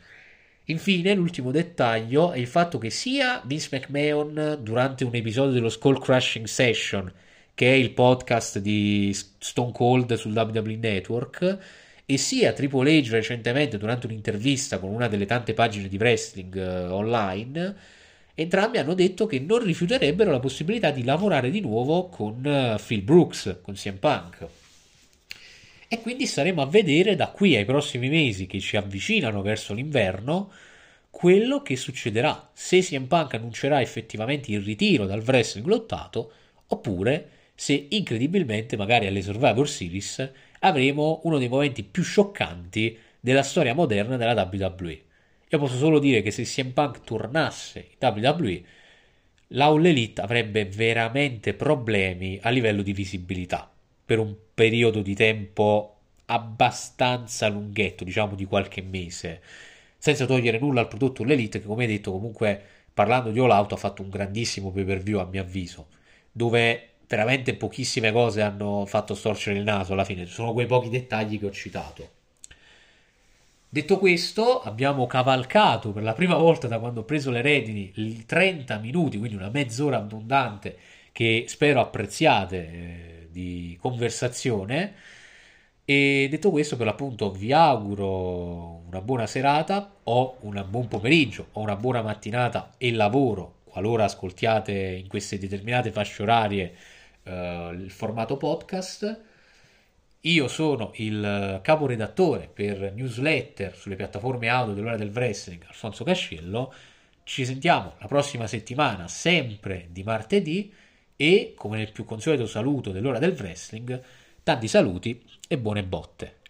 Infine, 0.67 1.15
l'ultimo 1.15 1.51
dettaglio 1.53 2.33
è 2.33 2.39
il 2.39 2.47
fatto 2.47 2.77
che 2.77 2.91
sia 2.91 3.41
Vince 3.47 3.71
McMahon 3.73 4.59
durante 4.61 5.05
un 5.05 5.15
episodio 5.15 5.53
dello 5.53 5.71
Skull 5.71 6.01
Crushing 6.01 6.45
Session, 6.45 7.11
che 7.55 7.73
è 7.73 7.75
il 7.75 7.93
podcast 7.93 8.59
di 8.59 9.11
Stone 9.39 9.73
Cold 9.73 10.13
sul 10.17 10.37
WWE 10.37 10.77
Network, 10.77 11.59
e 12.13 12.19
sia 12.19 12.53
Triple 12.53 13.01
H 13.01 13.09
recentemente 13.09 13.79
durante 13.79 14.05
un'intervista 14.05 14.79
con 14.79 14.91
una 14.91 15.09
delle 15.09 15.25
tante 15.25 15.55
pagine 15.55 15.89
di 15.89 15.97
wrestling 15.97 16.55
eh, 16.55 16.87
online, 16.89 17.75
entrambi 18.35 18.77
hanno 18.77 18.93
detto 18.93 19.25
che 19.25 19.39
non 19.39 19.65
rifiuterebbero 19.65 20.31
la 20.31 20.39
possibilità 20.39 20.91
di 20.91 21.05
lavorare 21.05 21.49
di 21.49 21.61
nuovo 21.61 22.09
con 22.09 22.45
uh, 22.45 22.79
Phil 22.85 23.01
Brooks, 23.01 23.61
con 23.63 23.73
CM 23.73 23.97
Punk. 23.97 24.47
E 25.89 26.01
quindi 26.03 26.27
staremo 26.27 26.61
a 26.61 26.67
vedere 26.67 27.17
da 27.17 27.29
qui 27.29 27.57
ai 27.57 27.65
prossimi 27.65 28.11
mesi 28.11 28.47
che 28.47 28.61
ci 28.61 28.77
avvicinano 28.77 29.41
verso 29.41 29.73
l'inverno 29.73 30.51
quello 31.09 31.63
che 31.63 31.77
succederà, 31.77 32.51
se 32.53 32.81
CM 32.81 33.07
Punk 33.07 33.35
annuncerà 33.35 33.81
effettivamente 33.81 34.53
il 34.53 34.61
ritiro 34.61 35.07
dal 35.07 35.23
wrestling 35.25 35.67
lottato 35.67 36.33
oppure 36.67 37.29
se 37.55 37.87
incredibilmente 37.89 38.77
magari 38.77 39.07
alle 39.07 39.23
Survivor 39.23 39.67
Series 39.67 40.31
avremo 40.65 41.21
uno 41.25 41.39
dei 41.39 41.49
momenti 41.49 41.83
più 41.83 42.03
scioccanti 42.03 42.99
della 43.21 43.43
storia 43.43 43.75
moderna 43.75 44.17
della 44.17 44.49
WWE. 44.51 45.03
Io 45.49 45.59
posso 45.59 45.77
solo 45.77 45.99
dire 45.99 46.23
che 46.23 46.31
se 46.31 46.45
CM 46.45 46.71
Punk 46.71 47.03
tornasse 47.05 47.89
in 47.99 48.09
WWE, 48.09 48.63
la 49.49 49.67
All 49.67 49.85
Elite 49.85 50.21
avrebbe 50.21 50.65
veramente 50.65 51.53
problemi 51.55 52.39
a 52.43 52.51
livello 52.51 52.83
di 52.83 52.93
visibilità 52.93 53.71
per 54.05 54.19
un 54.19 54.35
periodo 54.55 55.03
di 55.03 55.15
tempo 55.15 55.97
abbastanza 56.27 57.49
lunghetto, 57.49 58.05
diciamo 58.05 58.35
di 58.35 58.47
qualche 58.47 58.83
mese, 58.83 59.43
senza 59.99 60.27
togliere 60.27 60.59
nulla 60.59 60.81
al 60.81 60.89
prodotto 60.89 61.25
L'Elite 61.25 61.61
che 61.61 61.67
come 61.67 61.85
hai 61.85 61.91
detto 61.91 62.13
comunque 62.13 62.61
parlando 62.95 63.31
di 63.31 63.39
All 63.39 63.51
Out 63.51 63.73
ha 63.73 63.77
fatto 63.77 64.03
un 64.03 64.09
grandissimo 64.09 64.71
pay 64.71 64.85
per 64.85 65.01
view 65.01 65.19
a 65.19 65.27
mio 65.27 65.43
avviso, 65.43 65.89
dove 66.31 66.92
veramente 67.17 67.55
pochissime 67.55 68.11
cose 68.11 68.41
hanno 68.41 68.87
fatto 68.87 69.15
storcere 69.15 69.59
il 69.59 69.65
naso 69.65 69.93
alla 69.93 70.05
fine, 70.05 70.25
sono 70.25 70.55
quei 70.55 70.65
pochi 70.65 70.89
dettagli 70.89 71.39
che 71.39 71.45
ho 71.45 71.51
citato. 71.51 72.11
Detto 73.69 73.99
questo, 73.99 74.63
abbiamo 74.63 75.07
cavalcato 75.07 75.93
per 75.93 76.03
la 76.03 76.15
prima 76.15 76.37
volta 76.37 76.69
da 76.69 76.79
quando 76.79 77.01
ho 77.01 77.05
preso 77.05 77.31
le 77.31 77.43
redini 77.43 77.93
i 77.97 78.25
30 78.25 78.79
minuti, 78.79 79.19
quindi 79.19 79.37
una 79.37 79.51
mezz'ora 79.51 79.99
abbondante 79.99 80.77
che 81.13 81.45
spero 81.49 81.81
apprezziate 81.81 82.57
eh, 82.57 83.29
di 83.31 83.77
conversazione. 83.81 84.95
E 85.85 86.29
detto 86.31 86.51
questo, 86.51 86.77
per 86.77 86.87
l'appunto, 86.87 87.31
vi 87.31 87.53
auguro 87.53 88.83
una 88.87 89.01
buona 89.03 89.27
serata 89.27 89.97
o 90.05 90.37
un 90.41 90.65
buon 90.69 90.89
pomeriggio 90.89 91.49
o 91.53 91.61
una 91.61 91.77
buona 91.77 92.03
mattinata 92.03 92.73
e 92.79 92.93
lavoro 92.93 93.61
qualora 93.65 94.05
ascoltiate 94.05 94.73
in 94.73 95.09
queste 95.09 95.39
determinate 95.39 95.93
fasce 95.93 96.23
orarie 96.23 96.75
eh, 97.23 97.71
il 97.73 97.91
formato 97.91 98.37
podcast. 98.37 99.21
Io 100.21 100.49
sono 100.49 100.93
il 100.97 101.61
caporedattore 101.63 102.49
per 102.53 102.93
newsletter 102.95 103.77
sulle 103.77 103.97
piattaforme 103.97 104.49
audio 104.49 104.75
dell'ora 104.75 104.97
del 104.97 105.11
wrestling, 105.11 105.65
Alfonso 105.67 106.05
Cascello. 106.05 106.73
Ci 107.25 107.45
sentiamo 107.45 107.95
la 107.99 108.07
prossima 108.07 108.47
settimana, 108.47 109.09
sempre 109.09 109.89
di 109.91 110.03
martedì, 110.03 110.73
e 111.17 111.55
come 111.57 111.79
nel 111.79 111.93
più 111.93 112.05
consueto 112.05 112.47
saluto 112.47 112.91
dell'ora 112.91 113.19
del 113.19 113.37
wrestling, 113.39 114.01
tanti 114.43 114.69
saluti 114.69 115.23
e 115.49 115.59
buone 115.59 115.83
botte. 115.85 116.42